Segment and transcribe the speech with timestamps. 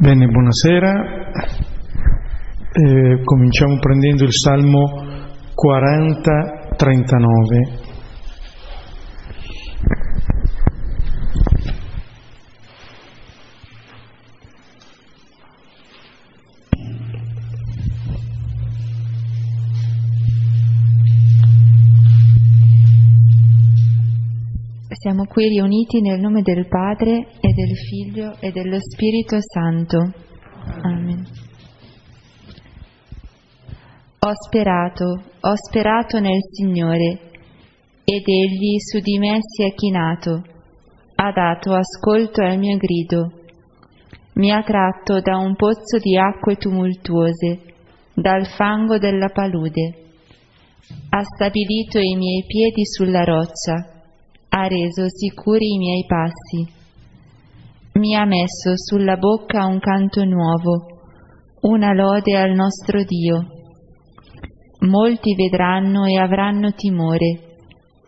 [0.00, 0.92] Bene, buonasera.
[2.72, 4.86] Eh, cominciamo prendendo il Salmo
[5.54, 7.89] 40-39.
[25.30, 30.12] Qui riuniti nel nome del Padre e del Figlio e dello Spirito Santo.
[30.82, 31.24] Amen.
[34.18, 37.30] Ho sperato, ho sperato nel Signore
[38.02, 40.42] ed Egli su di me si è chinato,
[41.14, 43.30] ha dato ascolto al mio grido,
[44.34, 47.60] mi ha tratto da un pozzo di acque tumultuose,
[48.14, 49.94] dal fango della palude,
[51.10, 53.98] ha stabilito i miei piedi sulla roccia
[54.52, 56.66] ha reso sicuri i miei passi.
[57.94, 60.86] Mi ha messo sulla bocca un canto nuovo,
[61.62, 63.46] una lode al nostro Dio.
[64.80, 67.58] Molti vedranno e avranno timore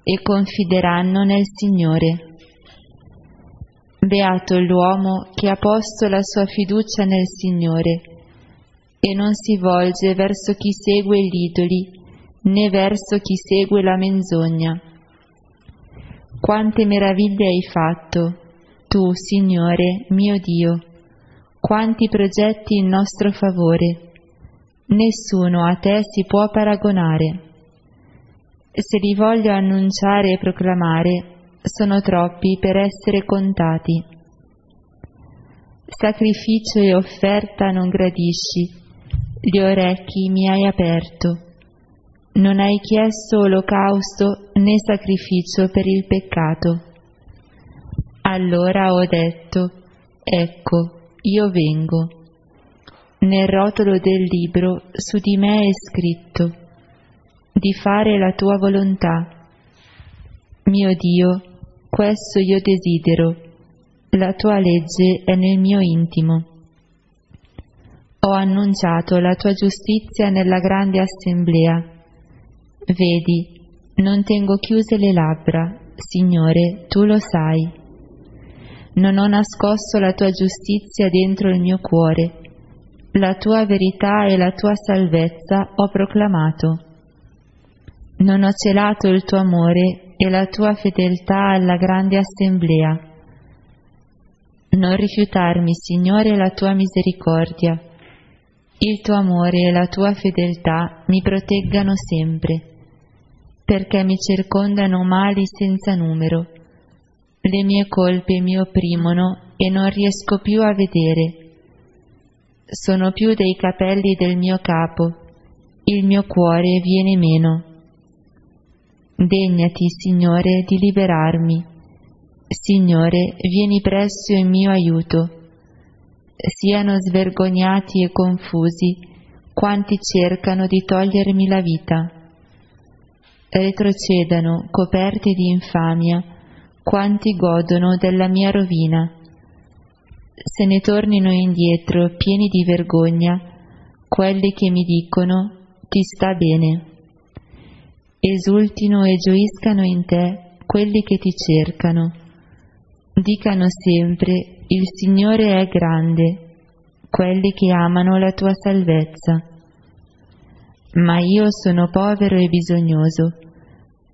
[0.02, 2.34] e confideranno nel Signore.
[4.00, 8.00] Beato l'uomo che ha posto la sua fiducia nel Signore
[8.98, 12.00] e non si volge verso chi segue gli idoli
[12.42, 14.91] né verso chi segue la menzogna
[16.42, 18.36] quante meraviglie hai fatto,
[18.88, 20.76] tu, Signore, mio Dio,
[21.60, 24.10] quanti progetti in nostro favore.
[24.86, 27.42] Nessuno a te si può paragonare.
[28.72, 31.24] Se li voglio annunciare e proclamare,
[31.62, 34.02] sono troppi per essere contati.
[35.86, 38.68] Sacrificio e offerta non gradisci,
[39.40, 41.51] gli orecchi mi hai aperto
[42.34, 46.82] non hai chiesto olocausto né sacrificio per il peccato.
[48.22, 49.70] Allora ho detto,
[50.22, 52.08] ecco, io vengo.
[53.18, 56.54] Nel rotolo del libro su di me è scritto,
[57.52, 59.46] di fare la tua volontà.
[60.64, 61.42] Mio Dio,
[61.90, 63.36] questo io desidero,
[64.10, 66.46] la tua legge è nel mio intimo.
[68.20, 71.91] Ho annunciato la tua giustizia nella grande assemblea
[72.84, 73.60] Vedi,
[74.02, 77.70] non tengo chiuse le labbra, Signore, tu lo sai.
[78.94, 82.40] Non ho nascosto la tua giustizia dentro il mio cuore,
[83.12, 86.80] la tua verità e la tua salvezza ho proclamato.
[88.16, 92.98] Non ho celato il tuo amore e la tua fedeltà alla grande assemblea.
[94.70, 97.80] Non rifiutarmi, Signore, la tua misericordia.
[98.78, 102.70] Il tuo amore e la tua fedeltà mi proteggano sempre
[103.72, 106.46] perché mi circondano mali senza numero.
[107.40, 111.54] Le mie colpe mi opprimono e non riesco più a vedere.
[112.66, 115.16] Sono più dei capelli del mio capo,
[115.84, 117.64] il mio cuore viene meno.
[119.16, 121.64] Degnati, Signore, di liberarmi.
[122.48, 125.30] Signore, vieni presso in mio aiuto.
[126.36, 128.98] Siano svergognati e confusi
[129.54, 132.20] quanti cercano di togliermi la vita
[133.52, 136.24] retrocedano coperti di infamia
[136.82, 139.12] quanti godono della mia rovina.
[140.34, 143.38] Se ne tornino indietro pieni di vergogna
[144.08, 145.52] quelli che mi dicono
[145.88, 146.86] ti sta bene.
[148.18, 152.10] Esultino e gioiscano in te quelli che ti cercano.
[153.12, 156.56] Dicano sempre il Signore è grande,
[157.10, 159.51] quelli che amano la tua salvezza
[160.94, 163.38] ma io sono povero e bisognoso.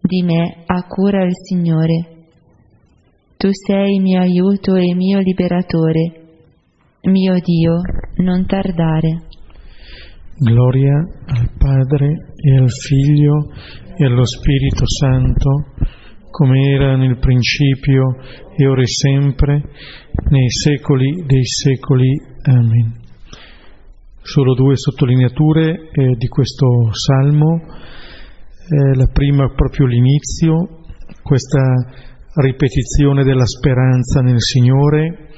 [0.00, 2.26] Di me ha cura il Signore.
[3.36, 6.26] Tu sei mio aiuto e mio liberatore.
[7.02, 7.76] Mio Dio,
[8.16, 9.22] non tardare.
[10.36, 10.94] Gloria
[11.26, 13.50] al Padre e al Figlio
[13.96, 15.64] e allo Spirito Santo,
[16.30, 18.16] come era nel principio
[18.56, 19.62] e ora e sempre,
[20.28, 22.08] nei secoli dei secoli.
[22.44, 23.06] Amen
[24.28, 27.56] solo due sottolineature eh, di questo salmo.
[27.56, 30.84] Eh, la prima proprio l'inizio,
[31.22, 31.62] questa
[32.34, 35.30] ripetizione della speranza nel Signore.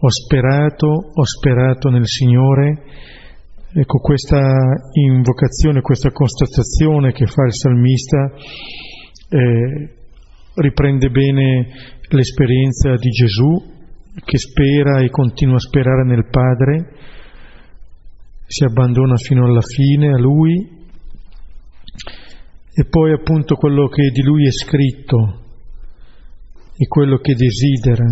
[0.00, 2.82] Ho sperato, ho sperato nel Signore.
[3.74, 4.56] Ecco, questa
[4.94, 8.32] invocazione, questa constatazione che fa il salmista
[9.28, 9.94] eh,
[10.54, 11.68] riprende bene
[12.08, 13.76] l'esperienza di Gesù
[14.24, 17.16] che spera e continua a sperare nel Padre
[18.50, 20.76] si abbandona fino alla fine a lui
[22.72, 25.40] e poi appunto quello che di lui è scritto
[26.74, 28.06] e quello che desidera,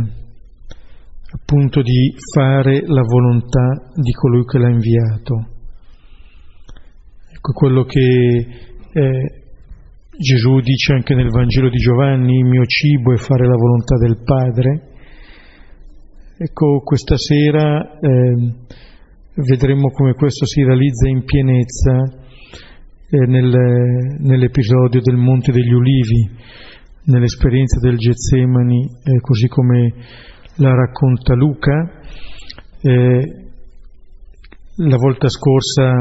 [1.30, 5.48] appunto di fare la volontà di colui che l'ha inviato.
[7.32, 8.46] Ecco quello che
[8.92, 9.42] eh,
[10.18, 14.22] Gesù dice anche nel Vangelo di Giovanni, il mio cibo è fare la volontà del
[14.22, 14.82] Padre.
[16.36, 18.54] Ecco, questa sera eh,
[19.44, 22.02] vedremo come questo si realizza in pienezza
[23.08, 26.30] eh, nel, nell'episodio del Monte degli Ulivi,
[27.04, 29.92] nell'esperienza del Getsemani, eh, così come
[30.56, 32.00] la racconta Luca.
[32.80, 33.44] Eh,
[34.78, 35.92] la volta scorsa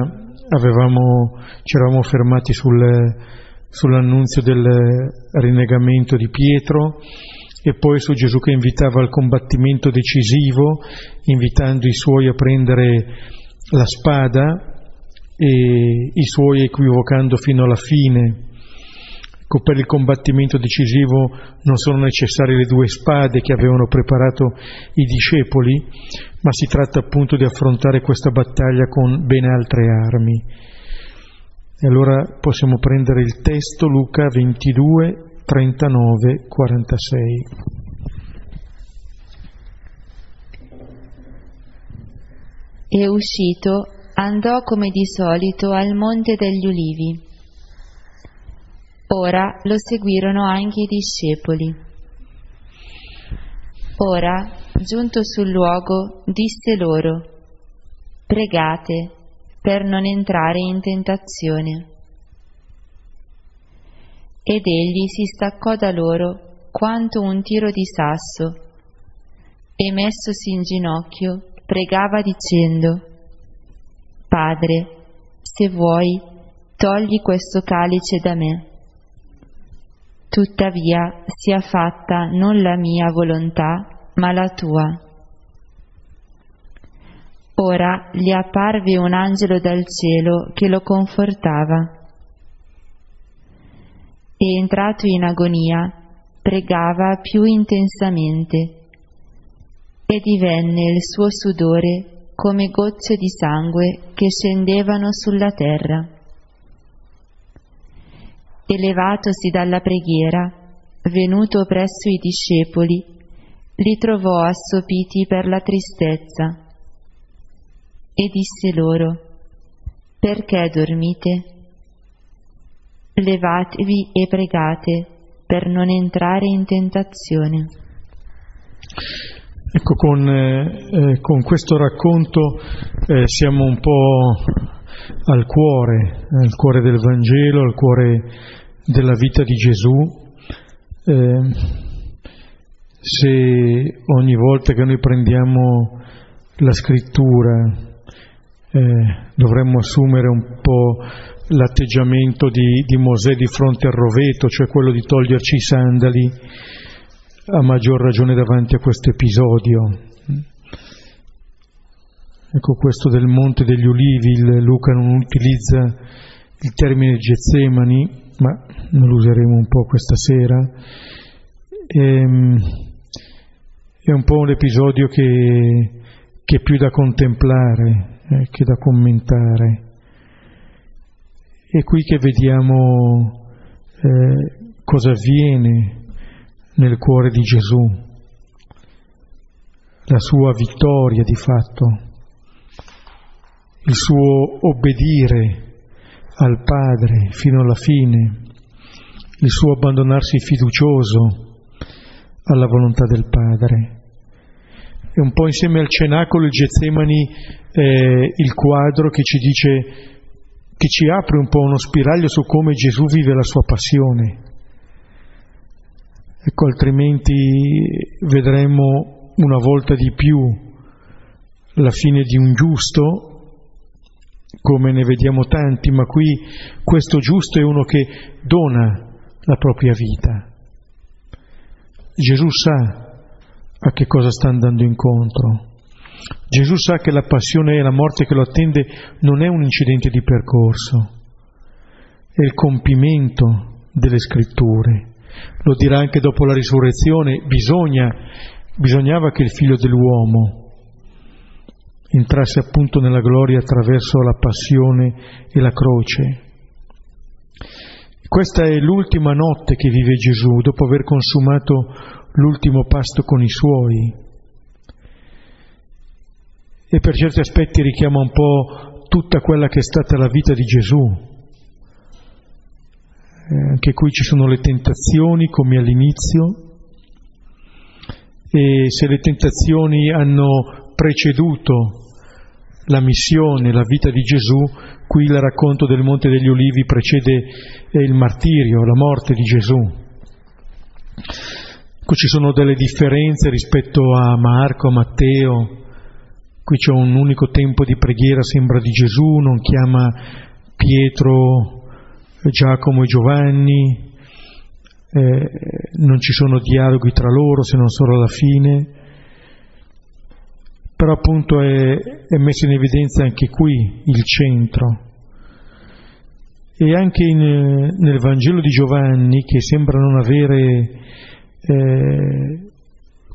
[0.50, 3.16] avevamo, ci eravamo fermati sul,
[3.70, 4.66] sull'annunzio del
[5.32, 7.00] rinnegamento di Pietro
[7.68, 10.82] e poi su Gesù che invitava al combattimento decisivo,
[11.24, 13.08] invitando i suoi a prendere
[13.72, 14.86] la spada
[15.36, 18.54] e i suoi equivocando fino alla fine.
[19.42, 21.32] Ecco, per il combattimento decisivo
[21.64, 24.54] non sono necessarie le due spade che avevano preparato
[24.94, 25.88] i discepoli,
[26.42, 30.44] ma si tratta appunto di affrontare questa battaglia con ben altre armi.
[31.82, 37.22] E allora possiamo prendere il testo Luca 22, 39, 46.
[42.88, 47.22] E uscito andò come di solito al Monte degli Ulivi.
[49.08, 51.76] Ora lo seguirono anche i discepoli.
[53.98, 57.22] Ora, giunto sul luogo, disse loro,
[58.26, 59.12] pregate
[59.62, 61.95] per non entrare in tentazione.
[64.48, 68.54] Ed egli si staccò da loro quanto un tiro di sasso
[69.76, 73.02] e messosi in ginocchio pregava dicendo,
[74.28, 74.98] Padre,
[75.42, 76.22] se vuoi,
[76.76, 78.66] togli questo calice da me.
[80.30, 85.02] Tuttavia sia fatta non la mia volontà, ma la tua.
[87.56, 92.05] Ora gli apparve un angelo dal cielo che lo confortava.
[94.48, 95.92] E entrato in agonia,
[96.40, 98.58] pregava più intensamente
[100.06, 106.08] e divenne il suo sudore come gocce di sangue che scendevano sulla terra.
[108.68, 110.54] Elevatosi dalla preghiera,
[111.10, 113.04] venuto presso i discepoli,
[113.78, 116.68] li trovò assopiti per la tristezza
[118.14, 119.22] e disse loro,
[120.20, 121.55] perché dormite?
[123.16, 125.08] Levatevi e pregate
[125.46, 127.66] per non entrare in tentazione.
[129.72, 132.60] Ecco, con, eh, eh, con questo racconto
[133.08, 134.36] eh, siamo un po'
[135.32, 138.24] al cuore, al cuore del Vangelo, al cuore
[138.86, 140.24] della vita di Gesù.
[141.06, 141.84] Eh,
[143.00, 146.02] se ogni volta che noi prendiamo
[146.58, 147.72] la scrittura
[148.72, 148.82] eh,
[149.36, 150.98] dovremmo assumere un po'
[151.50, 156.32] l'atteggiamento di, di Mosè di fronte al roveto, cioè quello di toglierci i sandali,
[157.48, 159.82] a maggior ragione davanti a questo episodio.
[162.52, 165.78] Ecco questo del Monte degli Ulivi, Luca non utilizza
[166.62, 168.10] il termine Getsemani,
[168.40, 170.58] ma lo useremo un po' questa sera.
[171.86, 172.58] E, ehm,
[174.02, 175.92] è un po' un episodio che,
[176.44, 179.85] che è più da contemplare, eh, che da commentare.
[181.75, 183.50] È qui che vediamo
[183.98, 186.05] eh, cosa avviene
[186.75, 187.84] nel cuore di Gesù,
[190.05, 191.86] la sua vittoria di fatto,
[193.88, 195.74] il suo obbedire
[196.38, 198.44] al Padre fino alla fine,
[199.41, 201.58] il suo abbandonarsi fiducioso
[202.44, 204.03] alla volontà del Padre.
[205.12, 207.29] È un po' insieme al cenacolo il Getsemani
[207.74, 210.14] eh, il quadro che ci dice,
[210.77, 214.44] che ci apre un po' uno spiraglio su come Gesù vive la sua passione.
[216.48, 217.34] Ecco, altrimenti
[218.27, 220.63] vedremo una volta di più
[221.75, 223.32] la fine di un giusto,
[224.62, 226.39] come ne vediamo tanti, ma qui
[226.84, 228.08] questo giusto è uno che
[228.44, 230.51] dona la propria vita.
[232.15, 233.17] Gesù sa
[233.79, 235.75] a che cosa sta andando incontro.
[236.50, 238.86] Gesù sa che la passione e la morte che lo attende
[239.20, 241.12] non è un incidente di percorso,
[242.32, 245.13] è il compimento delle scritture.
[245.63, 248.10] Lo dirà anche dopo la risurrezione, bisogna,
[248.77, 250.63] bisognava che il figlio dell'uomo
[252.10, 255.13] entrasse appunto nella gloria attraverso la passione
[255.51, 256.41] e la croce.
[258.27, 261.94] Questa è l'ultima notte che vive Gesù dopo aver consumato
[262.34, 264.25] l'ultimo pasto con i suoi.
[266.96, 270.64] E per certi aspetti richiama un po' tutta quella che è stata la vita di
[270.64, 270.96] Gesù.
[273.48, 276.78] Eh, anche qui ci sono le tentazioni come all'inizio
[278.50, 281.74] e se le tentazioni hanno preceduto
[282.86, 284.64] la missione, la vita di Gesù,
[285.06, 287.44] qui il racconto del Monte degli Ulivi precede
[287.92, 289.80] eh, il martirio, la morte di Gesù.
[292.06, 295.84] Qui ci sono delle differenze rispetto a Marco, a Matteo,
[296.65, 300.12] qui c'è un unico tempo di preghiera, sembra di Gesù, non chiama
[300.75, 301.84] Pietro,
[302.50, 304.12] Giacomo e Giovanni,
[305.12, 305.51] eh,
[305.98, 308.88] non ci sono dialoghi tra loro se non solo alla fine,
[310.95, 315.01] però appunto è, è messo in evidenza anche qui il centro.
[316.77, 317.38] E anche in,
[318.00, 320.89] nel Vangelo di Giovanni, che sembra non avere
[321.62, 322.64] eh,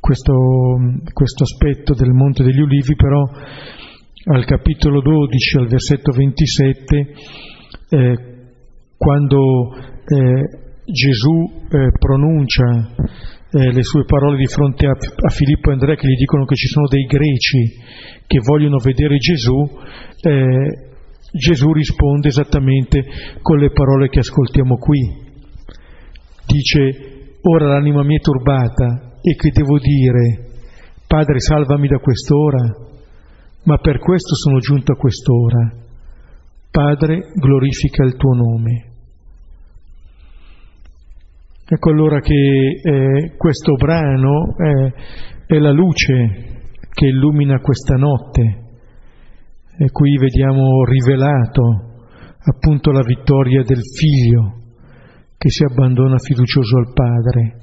[0.00, 0.34] questo,
[1.12, 3.22] questo aspetto del Monte degli Ulivi, però
[4.32, 7.14] al capitolo 12, al versetto 27,
[7.90, 8.18] eh,
[8.96, 12.94] quando eh, Gesù eh, pronuncia
[13.52, 16.54] eh, le sue parole di fronte a, a, Filippo e Andrea che gli dicono che
[16.54, 17.78] ci sono dei greci
[18.26, 19.58] che vogliono vedere Gesù,
[20.22, 20.88] eh,
[21.32, 23.04] Gesù risponde esattamente
[23.42, 25.28] con le parole che ascoltiamo qui.
[26.46, 30.48] Dice, ora l'anima mia è turbata e che devo dire?
[31.06, 32.76] Padre salvami da quest'ora,
[33.64, 35.72] ma per questo sono giunto a quest'ora.
[36.70, 38.90] Padre glorifica il tuo nome.
[41.72, 42.32] Ecco allora che
[42.82, 44.92] eh, questo brano è,
[45.46, 46.58] è la luce
[46.90, 48.60] che illumina questa notte
[49.78, 51.62] e qui vediamo rivelato
[52.42, 54.58] appunto la vittoria del figlio
[55.38, 57.56] che si abbandona fiducioso al Padre.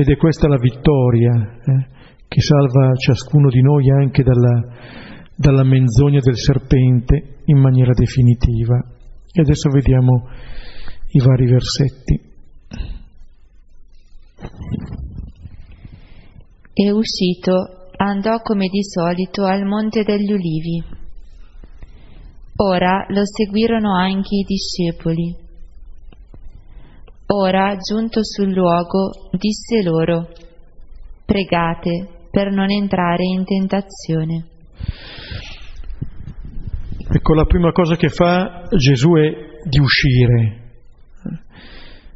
[0.00, 1.86] Ed è questa la vittoria eh,
[2.26, 4.62] che salva ciascuno di noi anche dalla,
[5.36, 8.82] dalla menzogna del serpente in maniera definitiva.
[9.30, 10.26] E adesso vediamo
[11.10, 12.18] i vari versetti.
[16.72, 20.82] E uscito andò come di solito al monte degli ulivi.
[22.56, 25.48] Ora lo seguirono anche i discepoli.
[27.32, 30.26] Ora, giunto sul luogo, disse loro,
[31.24, 34.46] pregate per non entrare in tentazione.
[37.08, 40.72] Ecco, la prima cosa che fa Gesù è di uscire,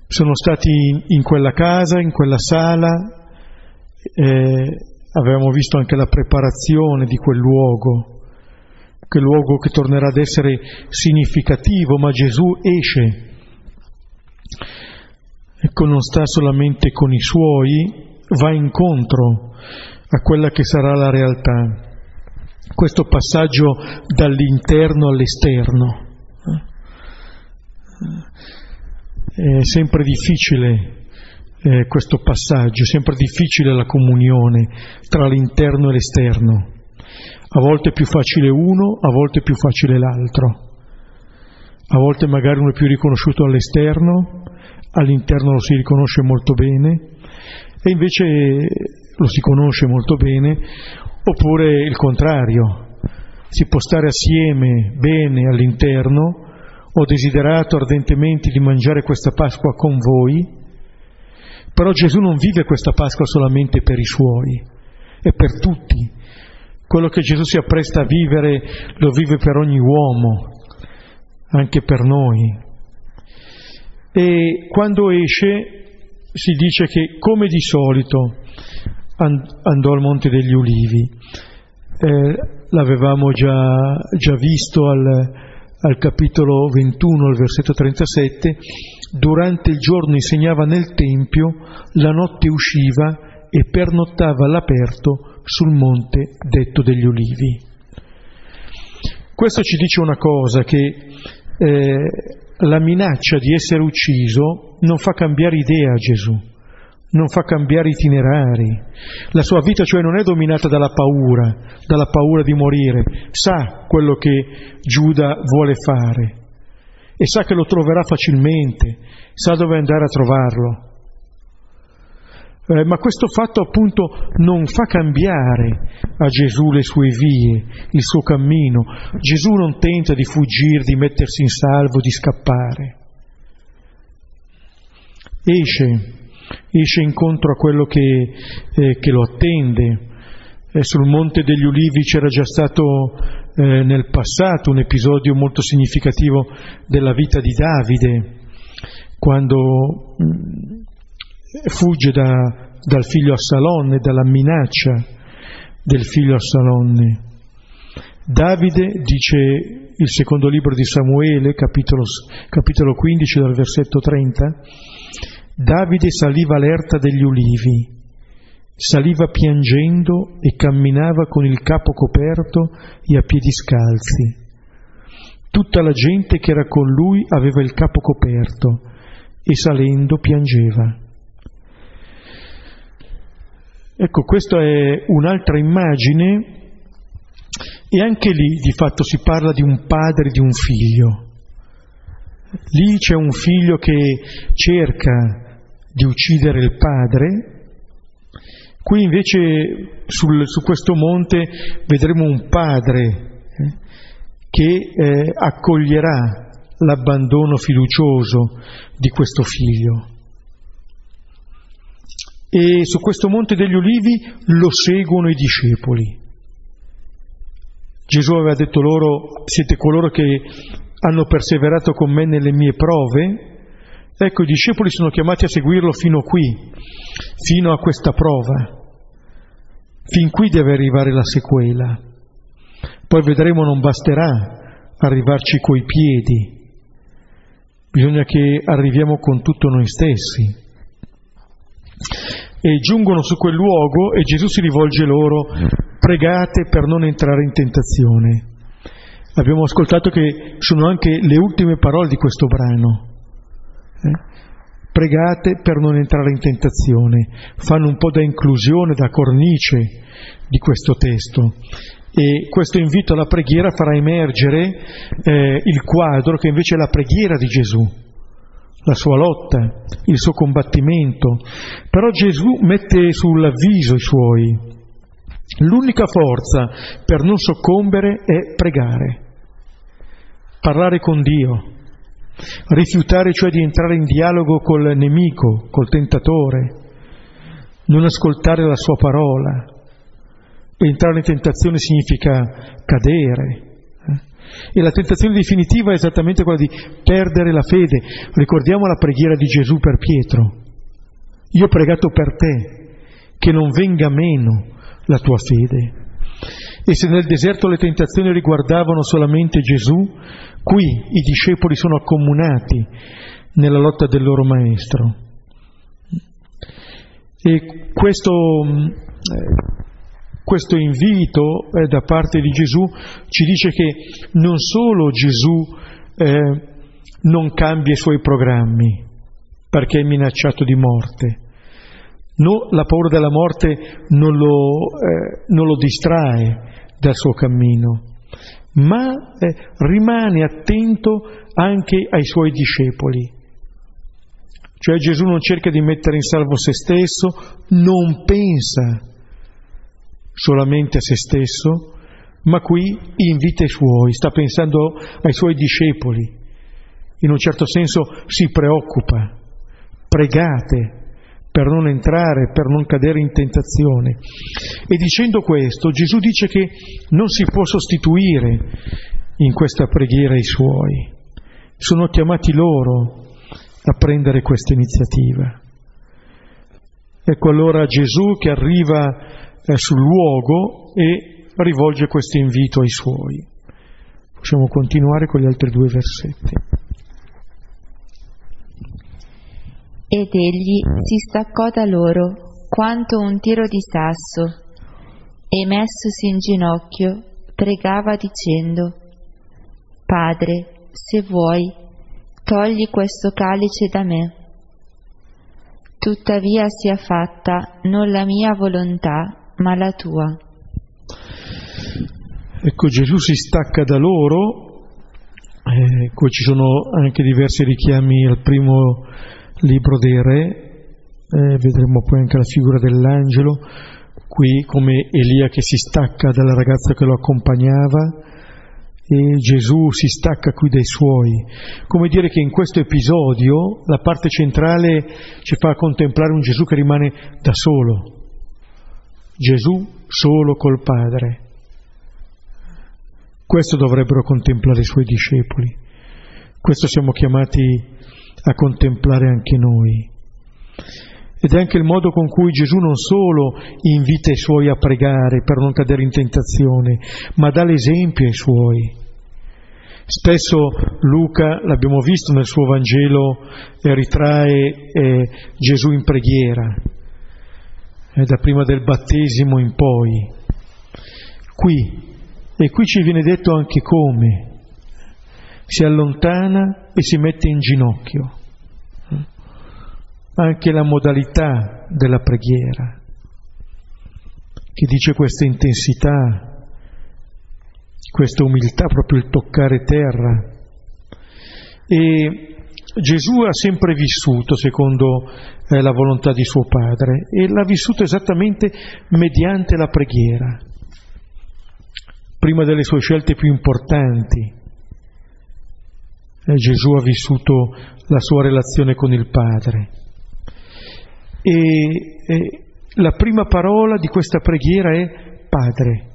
[0.08, 0.70] sono stati
[1.06, 2.90] in quella casa, in quella sala,
[4.14, 4.76] eh,
[5.12, 8.20] avevamo visto anche la preparazione di quel luogo,
[9.06, 13.30] quel luogo che tornerà ad essere significativo, ma Gesù esce.
[15.66, 19.54] Ecco, non sta solamente con i suoi, va incontro
[20.06, 21.94] a quella che sarà la realtà.
[22.74, 23.72] Questo passaggio
[24.14, 26.06] dall'interno all'esterno.
[29.34, 31.06] È sempre difficile
[31.62, 34.68] eh, questo passaggio, sempre difficile la comunione
[35.08, 36.72] tra l'interno e l'esterno.
[37.48, 40.72] A volte è più facile uno, a volte è più facile l'altro.
[41.86, 44.43] A volte magari uno è più riconosciuto all'esterno,
[44.94, 47.00] all'interno lo si riconosce molto bene,
[47.82, 48.14] e invece
[49.16, 50.58] lo si conosce molto bene,
[51.22, 52.96] oppure il contrario,
[53.48, 56.42] si può stare assieme bene all'interno,
[56.92, 60.62] ho desiderato ardentemente di mangiare questa Pasqua con voi,
[61.72, 64.62] però Gesù non vive questa Pasqua solamente per i suoi,
[65.20, 66.10] è per tutti.
[66.86, 68.62] Quello che Gesù si appresta a vivere
[68.98, 70.50] lo vive per ogni uomo,
[71.50, 72.63] anche per noi.
[74.16, 75.86] E quando esce
[76.32, 78.36] si dice che come di solito
[79.16, 81.10] andò al Monte degli Ulivi.
[81.98, 82.36] Eh,
[82.68, 85.06] l'avevamo già, già visto al,
[85.80, 88.56] al capitolo 21, al versetto 37,
[89.18, 91.52] durante il giorno insegnava nel Tempio,
[91.94, 97.58] la notte usciva e pernottava all'aperto sul monte detto degli Ulivi.
[99.34, 100.94] Questo ci dice una cosa, che
[101.58, 101.96] eh,
[102.66, 106.52] la minaccia di essere ucciso non fa cambiare idea a Gesù
[107.14, 108.82] non fa cambiare itinerari.
[109.30, 111.54] La sua vita cioè non è dominata dalla paura,
[111.86, 116.42] dalla paura di morire, sa quello che Giuda vuole fare
[117.16, 118.98] e sa che lo troverà facilmente,
[119.34, 120.93] sa dove andare a trovarlo.
[122.66, 128.20] Eh, ma questo fatto appunto non fa cambiare a Gesù le sue vie, il suo
[128.20, 128.84] cammino.
[129.20, 132.96] Gesù non tenta di fuggire, di mettersi in salvo, di scappare.
[135.44, 136.22] Esce
[136.70, 138.00] esce incontro a quello che,
[138.74, 139.98] eh, che lo attende,
[140.72, 143.14] eh, sul Monte degli Ulivi c'era già stato
[143.56, 146.46] eh, nel passato un episodio molto significativo
[146.86, 148.32] della vita di Davide,
[149.18, 150.73] quando mh, mm,
[151.66, 155.04] fugge da, dal figlio Assalonne, dalla minaccia
[155.82, 157.20] del figlio Assalonne.
[158.26, 159.36] Davide, dice
[159.96, 162.02] il secondo libro di Samuele, capitolo,
[162.48, 164.60] capitolo 15 dal versetto 30,
[165.56, 167.88] Davide saliva all'erta degli ulivi,
[168.74, 172.70] saliva piangendo e camminava con il capo coperto
[173.04, 174.42] e a piedi scalzi.
[175.50, 178.80] Tutta la gente che era con lui aveva il capo coperto
[179.44, 181.03] e salendo piangeva.
[183.96, 186.62] Ecco, questa è un'altra immagine
[187.88, 191.26] e anche lì di fatto si parla di un padre e di un figlio.
[192.72, 193.94] Lì c'è un figlio che
[194.52, 195.60] cerca
[195.92, 197.68] di uccidere il padre,
[198.82, 201.48] qui invece sul, su questo monte
[201.86, 203.76] vedremo un padre eh,
[204.50, 208.58] che eh, accoglierà l'abbandono fiducioso
[208.96, 210.13] di questo figlio
[212.56, 216.20] e su questo monte degli ulivi lo seguono i discepoli.
[218.06, 220.22] Gesù aveva detto loro, siete coloro che
[221.00, 223.72] hanno perseverato con me nelle mie prove,
[224.16, 226.70] ecco i discepoli sono chiamati a seguirlo fino qui,
[227.44, 228.82] fino a questa prova.
[230.04, 232.00] Fin qui deve arrivare la sequela.
[233.08, 236.70] Poi vedremo non basterà arrivarci coi piedi,
[237.90, 240.62] bisogna che arriviamo con tutto noi stessi
[242.64, 245.48] e giungono su quel luogo e Gesù si rivolge loro,
[246.00, 248.42] pregate per non entrare in tentazione.
[249.34, 253.08] Abbiamo ascoltato che sono anche le ultime parole di questo brano.
[254.00, 254.32] Eh?
[254.90, 257.28] Pregate per non entrare in tentazione.
[257.56, 259.76] Fanno un po' da inclusione, da cornice
[260.48, 261.56] di questo testo.
[262.14, 264.72] E questo invito alla preghiera farà emergere
[265.22, 268.03] eh, il quadro che invece è la preghiera di Gesù
[268.84, 269.58] la sua lotta,
[270.04, 271.38] il suo combattimento,
[271.90, 274.72] però Gesù mette sull'avviso i suoi.
[275.58, 276.70] L'unica forza
[277.04, 279.20] per non soccombere è pregare,
[280.60, 281.62] parlare con Dio,
[282.68, 286.82] rifiutare cioè di entrare in dialogo col nemico, col tentatore,
[287.86, 289.66] non ascoltare la sua parola.
[290.76, 292.42] Entrare in tentazione significa
[292.84, 293.73] cadere,
[294.72, 296.70] e la tentazione definitiva è esattamente quella di
[297.02, 298.02] perdere la fede.
[298.32, 300.62] Ricordiamo la preghiera di Gesù per Pietro.
[301.50, 302.96] Io ho pregato per te,
[303.38, 304.66] che non venga meno
[305.06, 306.02] la tua fede.
[306.84, 309.96] E se nel deserto le tentazioni riguardavano solamente Gesù,
[310.62, 312.86] qui i discepoli sono accomunati
[313.54, 315.14] nella lotta del loro Maestro.
[317.42, 318.32] E questo
[318.64, 319.84] eh,
[320.44, 322.84] questo invito eh, da parte di Gesù
[323.28, 323.94] ci dice che
[324.32, 325.74] non solo Gesù
[326.16, 326.72] eh,
[327.22, 329.02] non cambia i suoi programmi
[329.70, 331.40] perché è minacciato di morte,
[332.36, 338.02] no, la paura della morte non lo, eh, non lo distrae dal suo cammino,
[338.74, 341.22] ma eh, rimane attento
[341.54, 343.32] anche ai suoi discepoli.
[344.78, 347.28] Cioè Gesù non cerca di mettere in salvo se stesso,
[347.70, 349.13] non pensa
[350.34, 351.94] solamente a se stesso,
[352.42, 356.30] ma qui invita i suoi, sta pensando ai suoi discepoli,
[357.20, 359.38] in un certo senso si preoccupa,
[360.08, 361.02] pregate
[361.50, 364.18] per non entrare, per non cadere in tentazione.
[364.88, 366.68] E dicendo questo Gesù dice che
[367.10, 368.58] non si può sostituire
[369.36, 371.12] in questa preghiera i suoi,
[371.76, 373.22] sono chiamati loro
[373.84, 375.60] a prendere questa iniziativa.
[377.24, 383.46] Ecco allora Gesù che arriva sul luogo e rivolge questo invito ai suoi.
[384.34, 386.54] Possiamo continuare con gli altri due versetti.
[390.06, 394.62] Ed egli si staccò da loro quanto un tiro di sasso
[395.48, 397.22] e messosi in ginocchio
[397.54, 398.94] pregava dicendo,
[400.04, 401.72] Padre, se vuoi,
[402.44, 404.34] togli questo calice da me.
[405.98, 410.36] Tuttavia sia fatta non la mia volontà, ma la tua.
[412.62, 414.86] Ecco, Gesù si stacca da loro,
[415.64, 416.64] eh, qui ci sono
[416.98, 419.04] anche diversi richiami al primo
[419.60, 420.46] libro dei re,
[421.28, 423.58] eh, vedremo poi anche la figura dell'angelo,
[424.26, 428.22] qui come Elia che si stacca dalla ragazza che lo accompagnava,
[429.06, 431.44] e Gesù si stacca qui dai suoi.
[431.86, 435.04] Come dire che in questo episodio la parte centrale
[435.42, 437.12] ci fa contemplare un Gesù che rimane
[437.42, 438.13] da solo,
[439.36, 441.40] Gesù solo col Padre.
[443.44, 445.76] Questo dovrebbero contemplare i suoi discepoli.
[446.60, 447.62] Questo siamo chiamati
[448.44, 450.10] a contemplare anche noi.
[451.40, 455.42] Ed è anche il modo con cui Gesù non solo invita i suoi a pregare
[455.44, 456.98] per non cadere in tentazione,
[457.34, 459.02] ma dà l'esempio ai suoi.
[460.06, 460.58] Spesso
[461.00, 463.38] Luca, l'abbiamo visto nel suo Vangelo,
[463.82, 466.74] ritrae eh, Gesù in preghiera,
[468.14, 470.32] eh, da prima del battesimo in poi.
[471.54, 472.14] Qui,
[472.56, 474.60] e qui ci viene detto anche come,
[475.66, 478.32] si allontana e si mette in ginocchio.
[480.36, 483.00] Anche la modalità della preghiera,
[484.72, 486.66] che dice questa intensità,
[488.10, 490.52] questa umiltà, proprio il toccare terra.
[491.86, 492.54] E
[493.00, 495.30] Gesù ha sempre vissuto secondo
[495.68, 498.70] eh, la volontà di suo Padre e l'ha vissuto esattamente
[499.08, 500.58] mediante la preghiera.
[502.38, 504.52] Prima delle sue scelte più importanti,
[506.46, 507.74] eh, Gesù ha vissuto
[508.08, 509.88] la sua relazione con il Padre.
[511.40, 511.52] E
[512.26, 512.64] eh,
[512.96, 516.12] la prima parola di questa preghiera è Padre.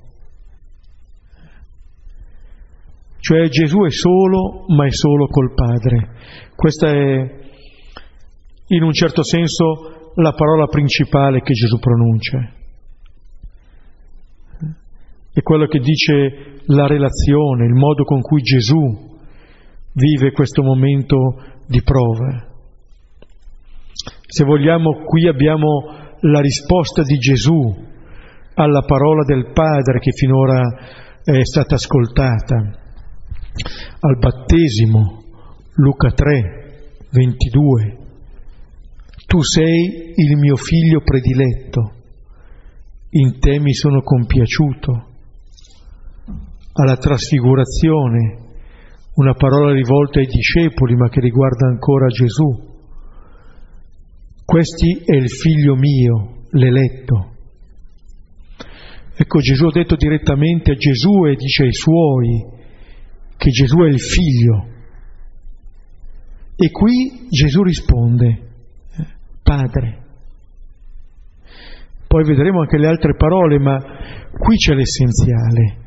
[3.20, 6.10] Cioè Gesù è solo, ma è solo col Padre.
[6.56, 7.39] Questa è
[8.70, 12.54] in un certo senso la parola principale che Gesù pronuncia.
[15.32, 19.18] È quello che dice la relazione, il modo con cui Gesù
[19.94, 21.16] vive questo momento
[21.68, 22.48] di prova.
[24.28, 25.68] Se vogliamo, qui abbiamo
[26.22, 27.88] la risposta di Gesù
[28.56, 30.62] alla parola del Padre che finora
[31.24, 32.56] è stata ascoltata
[34.02, 35.24] al battesimo,
[35.76, 37.99] Luca 3, 22.
[39.30, 41.94] Tu sei il mio figlio prediletto,
[43.12, 45.06] in te mi sono compiaciuto.
[46.74, 48.38] Alla trasfigurazione,
[49.14, 52.50] una parola rivolta ai discepoli ma che riguarda ancora Gesù.
[54.46, 57.36] Questi è il figlio mio, l'eletto.
[59.16, 62.46] Ecco, Gesù ha detto direttamente a Gesù e dice ai suoi,
[63.38, 64.66] che Gesù è il figlio.
[66.56, 68.48] E qui Gesù risponde,
[69.50, 69.98] Padre.
[72.08, 73.80] Poi vedremo anche le altre parole, ma
[74.38, 75.78] qui c'è l'essenziale,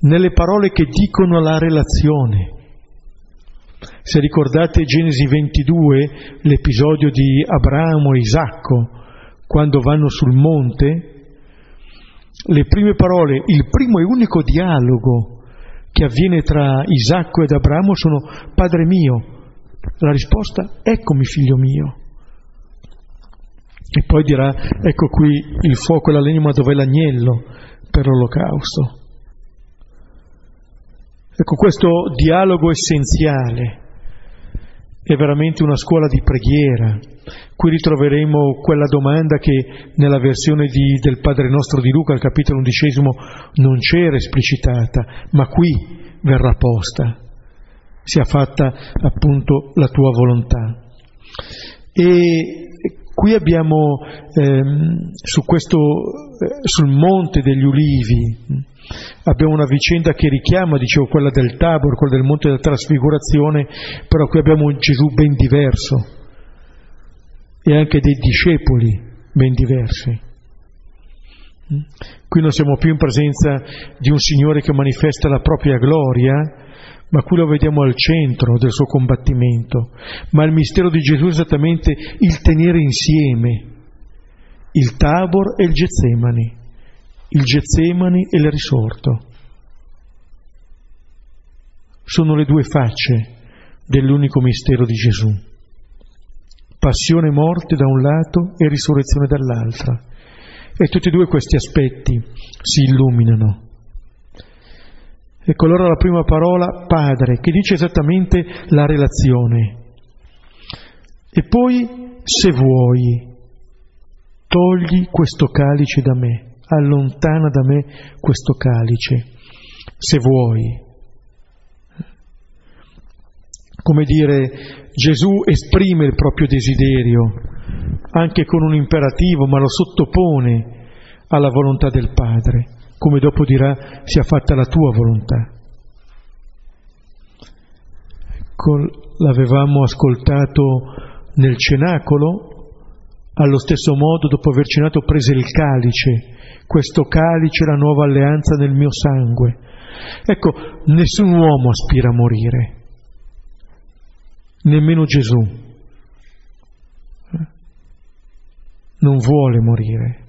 [0.00, 2.54] nelle parole che dicono la relazione.
[4.00, 8.88] Se ricordate Genesi 22, l'episodio di Abramo e Isacco,
[9.46, 11.36] quando vanno sul monte,
[12.46, 15.42] le prime parole, il primo e unico dialogo
[15.92, 18.20] che avviene tra Isacco ed Abramo sono
[18.54, 19.50] Padre mio.
[19.98, 21.96] La risposta, eccomi figlio mio.
[23.94, 25.28] E poi dirà, ecco qui
[25.60, 27.44] il fuoco e la legna, ma dov'è l'agnello
[27.90, 29.00] per l'olocausto?
[31.36, 33.80] Ecco questo dialogo essenziale
[35.02, 36.98] è veramente una scuola di preghiera.
[37.54, 42.58] Qui ritroveremo quella domanda che nella versione di, del Padre nostro di Luca, al capitolo
[42.58, 43.10] undicesimo,
[43.56, 45.70] non c'era esplicitata, ma qui
[46.22, 47.18] verrà posta.
[48.04, 50.80] Sia fatta appunto la tua volontà.
[51.92, 52.71] E
[53.22, 54.00] qui abbiamo
[54.34, 58.70] ehm, su questo, eh, sul monte degli ulivi,
[59.22, 63.68] Abbiamo una vicenda che richiama, dicevo, quella del Tabor, quella del Monte della Trasfigurazione,
[64.08, 66.04] però qui abbiamo un Gesù ben diverso
[67.62, 69.00] e anche dei discepoli
[69.32, 70.20] ben diversi.
[72.28, 73.62] Qui non siamo più in presenza
[73.98, 76.34] di un Signore che manifesta la propria gloria,
[77.12, 79.90] ma qui lo vediamo al centro del suo combattimento.
[80.30, 83.70] Ma il mistero di Gesù è esattamente il tenere insieme
[84.72, 86.60] il Tabor e il Getsemani
[87.34, 89.20] il Getsemani e il risorto.
[92.04, 93.36] Sono le due facce
[93.86, 95.28] dell'unico mistero di Gesù.
[96.78, 100.02] Passione e morte da un lato e risurrezione dall'altra.
[100.76, 102.20] E tutti e due questi aspetti
[102.60, 103.70] si illuminano.
[105.44, 109.76] Ecco allora la prima parola, Padre, che dice esattamente la relazione.
[111.30, 113.28] E poi, se vuoi,
[114.46, 117.84] togli questo calice da me allontana da me
[118.18, 119.24] questo calice,
[119.98, 120.90] se vuoi.
[123.82, 127.32] Come dire, Gesù esprime il proprio desiderio,
[128.12, 130.80] anche con un imperativo, ma lo sottopone
[131.28, 132.68] alla volontà del Padre,
[133.02, 135.50] come dopo dirà sia fatta la tua volontà.
[138.38, 138.76] Ecco,
[139.18, 140.62] l'avevamo ascoltato
[141.34, 142.50] nel cenacolo,
[143.34, 146.64] Allo stesso modo, dopo aver cenato, prese il calice.
[146.66, 149.58] Questo calice la nuova alleanza nel mio sangue.
[150.26, 150.52] Ecco,
[150.84, 152.74] nessun uomo aspira a morire,
[154.64, 155.38] nemmeno Gesù.
[158.98, 160.21] Non vuole morire.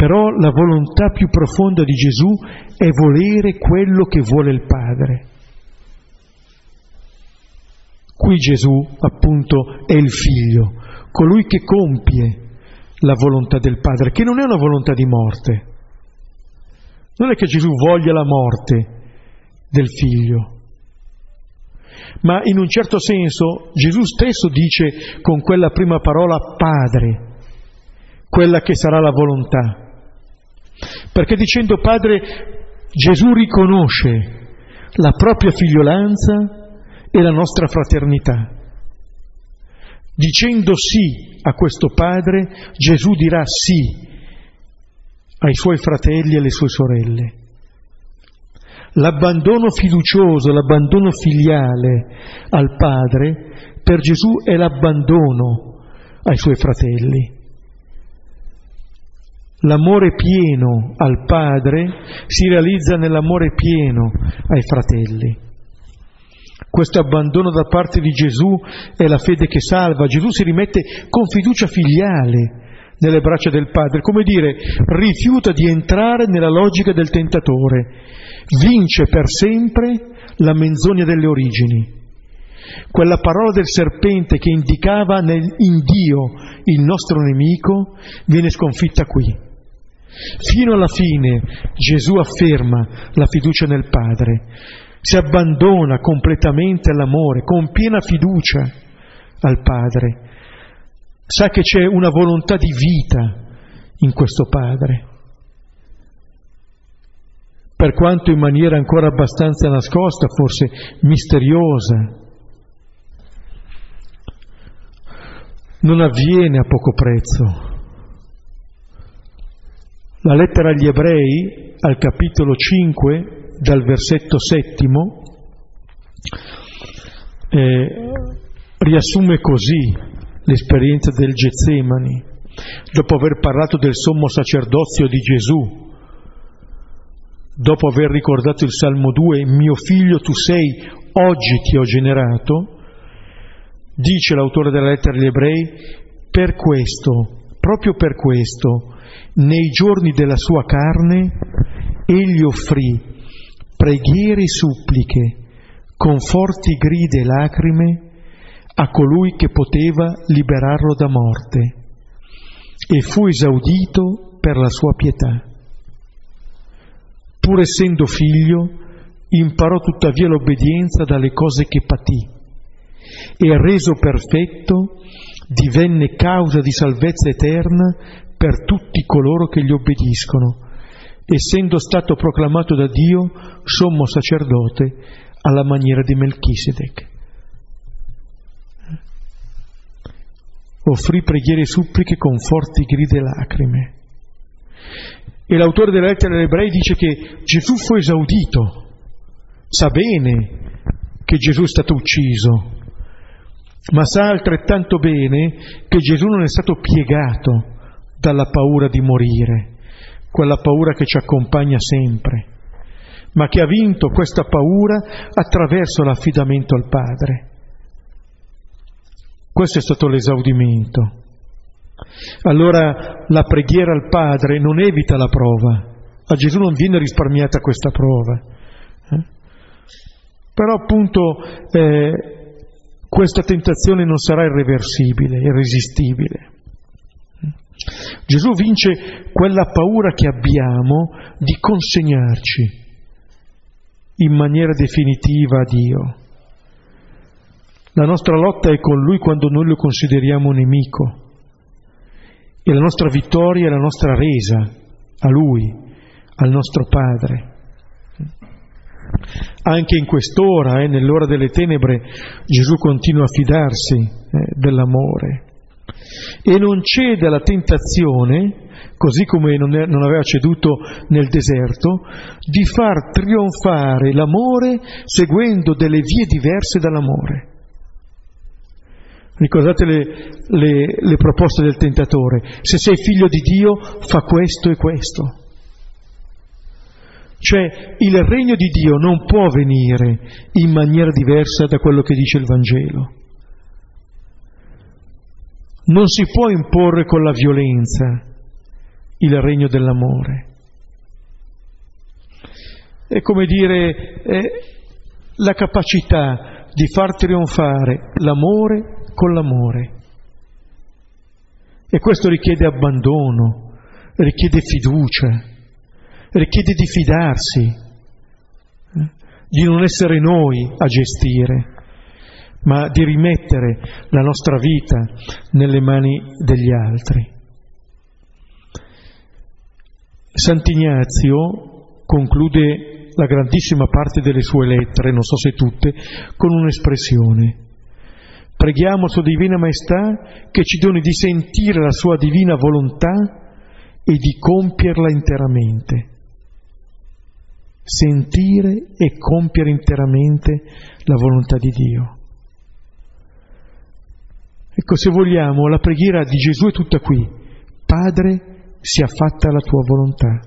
[0.00, 2.30] Però la volontà più profonda di Gesù
[2.74, 5.26] è volere quello che vuole il Padre.
[8.16, 10.72] Qui Gesù appunto è il figlio,
[11.10, 12.48] colui che compie
[13.00, 15.66] la volontà del Padre, che non è una volontà di morte.
[17.18, 19.02] Non è che Gesù voglia la morte
[19.68, 20.60] del figlio,
[22.22, 27.36] ma in un certo senso Gesù stesso dice con quella prima parola Padre,
[28.30, 29.88] quella che sarà la volontà.
[31.12, 32.20] Perché dicendo Padre
[32.92, 34.38] Gesù riconosce
[34.94, 36.60] la propria figliolanza
[37.10, 38.56] e la nostra fraternità.
[40.14, 44.08] Dicendo sì a questo Padre, Gesù dirà sì
[45.38, 47.34] ai suoi fratelli e alle sue sorelle.
[48.94, 52.06] L'abbandono fiducioso, l'abbandono filiale
[52.50, 55.84] al Padre, per Gesù è l'abbandono
[56.22, 57.38] ai suoi fratelli.
[59.62, 61.86] L'amore pieno al Padre
[62.26, 64.10] si realizza nell'amore pieno
[64.48, 65.48] ai fratelli.
[66.70, 68.58] Questo abbandono da parte di Gesù
[68.96, 70.06] è la fede che salva.
[70.06, 74.54] Gesù si rimette con fiducia filiale nelle braccia del Padre, come dire,
[74.86, 77.88] rifiuta di entrare nella logica del tentatore,
[78.62, 81.98] vince per sempre la menzogna delle origini.
[82.90, 86.30] Quella parola del serpente che indicava nel, in Dio
[86.64, 87.96] il nostro nemico
[88.26, 89.48] viene sconfitta qui.
[90.38, 91.42] Fino alla fine
[91.74, 94.44] Gesù afferma la fiducia nel Padre
[95.00, 98.70] si abbandona completamente all'amore, con piena fiducia
[99.40, 100.28] al Padre.
[101.26, 103.48] Sa che c'è una volontà di vita
[103.98, 105.06] in questo Padre.
[107.76, 112.18] Per quanto in maniera ancora abbastanza nascosta, forse misteriosa,
[115.80, 117.69] non avviene a poco prezzo.
[120.22, 125.22] La lettera agli ebrei, al capitolo 5, dal versetto settimo,
[127.48, 128.12] eh,
[128.76, 129.94] riassume così
[130.44, 132.22] l'esperienza del Getsemani,
[132.92, 135.88] dopo aver parlato del sommo sacerdozio di Gesù,
[137.54, 142.78] dopo aver ricordato il Salmo 2, mio figlio tu sei, oggi ti ho generato,
[143.94, 145.72] dice l'autore della lettera agli ebrei,
[146.30, 148.98] per questo, proprio per questo,
[149.34, 151.38] nei giorni della sua carne,
[152.06, 153.08] egli offrì
[153.76, 155.36] preghiere e suppliche,
[155.96, 158.02] con forti grida e lacrime,
[158.74, 161.74] a colui che poteva liberarlo da morte,
[162.88, 165.44] e fu esaudito per la sua pietà.
[167.40, 168.70] Pur essendo figlio,
[169.28, 172.28] imparò tuttavia l'obbedienza dalle cose che patì,
[173.38, 175.00] e reso perfetto
[175.48, 177.96] divenne causa di salvezza eterna
[178.40, 180.60] per tutti coloro che gli obbediscono,
[181.26, 183.30] essendo stato proclamato da Dio
[183.64, 184.96] sommo sacerdote
[185.42, 187.08] alla maniera di Melchisedec.
[190.84, 193.92] Offrì preghiere e suppliche con forti grida e lacrime.
[195.44, 198.86] E l'autore della lettera agli ebrei dice che Gesù fu esaudito,
[199.68, 200.78] sa bene
[201.26, 202.78] che Gesù è stato ucciso,
[203.92, 205.56] ma sa altrettanto bene
[205.88, 207.69] che Gesù non è stato piegato
[208.20, 209.76] dalla paura di morire,
[210.30, 212.46] quella paura che ci accompagna sempre,
[213.32, 217.48] ma che ha vinto questa paura attraverso l'affidamento al Padre.
[219.52, 221.12] Questo è stato l'esaudimento.
[222.42, 225.90] Allora la preghiera al Padre non evita la prova,
[226.26, 228.42] a Gesù non viene risparmiata questa prova.
[229.10, 229.24] Eh?
[230.54, 231.36] Però appunto
[231.72, 232.12] eh,
[233.08, 236.49] questa tentazione non sarà irreversibile, irresistibile.
[238.30, 242.62] Gesù vince quella paura che abbiamo di consegnarci
[244.18, 246.14] in maniera definitiva a Dio.
[247.94, 251.32] La nostra lotta è con Lui quando noi lo consideriamo nemico
[252.62, 254.58] e la nostra vittoria è la nostra resa
[255.18, 255.74] a Lui,
[256.36, 257.48] al nostro Padre.
[259.62, 262.00] Anche in quest'ora, eh, nell'ora delle tenebre,
[262.46, 265.49] Gesù continua a fidarsi eh, dell'amore
[266.42, 272.02] e non cede alla tentazione, così come non, è, non aveva ceduto nel deserto,
[272.46, 277.48] di far trionfare l'amore seguendo delle vie diverse dall'amore.
[279.36, 280.04] Ricordate le,
[280.48, 282.42] le, le proposte del tentatore.
[282.60, 285.36] Se sei figlio di Dio, fa questo e questo.
[287.38, 290.20] Cioè il regno di Dio non può venire
[290.52, 293.12] in maniera diversa da quello che dice il Vangelo.
[295.90, 298.22] Non si può imporre con la violenza
[299.18, 300.46] il regno dell'amore.
[303.08, 304.50] È come dire eh,
[305.36, 309.92] la capacità di far trionfare l'amore con l'amore.
[311.90, 313.72] E questo richiede abbandono,
[314.14, 315.42] richiede fiducia,
[316.30, 319.10] richiede di fidarsi, eh,
[319.48, 321.79] di non essere noi a gestire,
[322.62, 324.98] ma di rimettere la nostra vita
[325.52, 327.38] nelle mani degli altri.
[330.32, 335.92] Sant'Ignazio conclude la grandissima parte delle sue lettere, non so se tutte,
[336.36, 337.56] con un'espressione.
[338.56, 343.40] Preghiamo Sua Divina Maestà che ci doni di sentire la Sua Divina Volontà
[344.04, 346.08] e di compierla interamente.
[347.82, 350.62] Sentire e compiere interamente
[351.04, 352.19] la volontà di Dio.
[354.80, 357.28] Ecco, se vogliamo, la preghiera di Gesù è tutta qui.
[357.84, 360.40] Padre, sia fatta la tua volontà.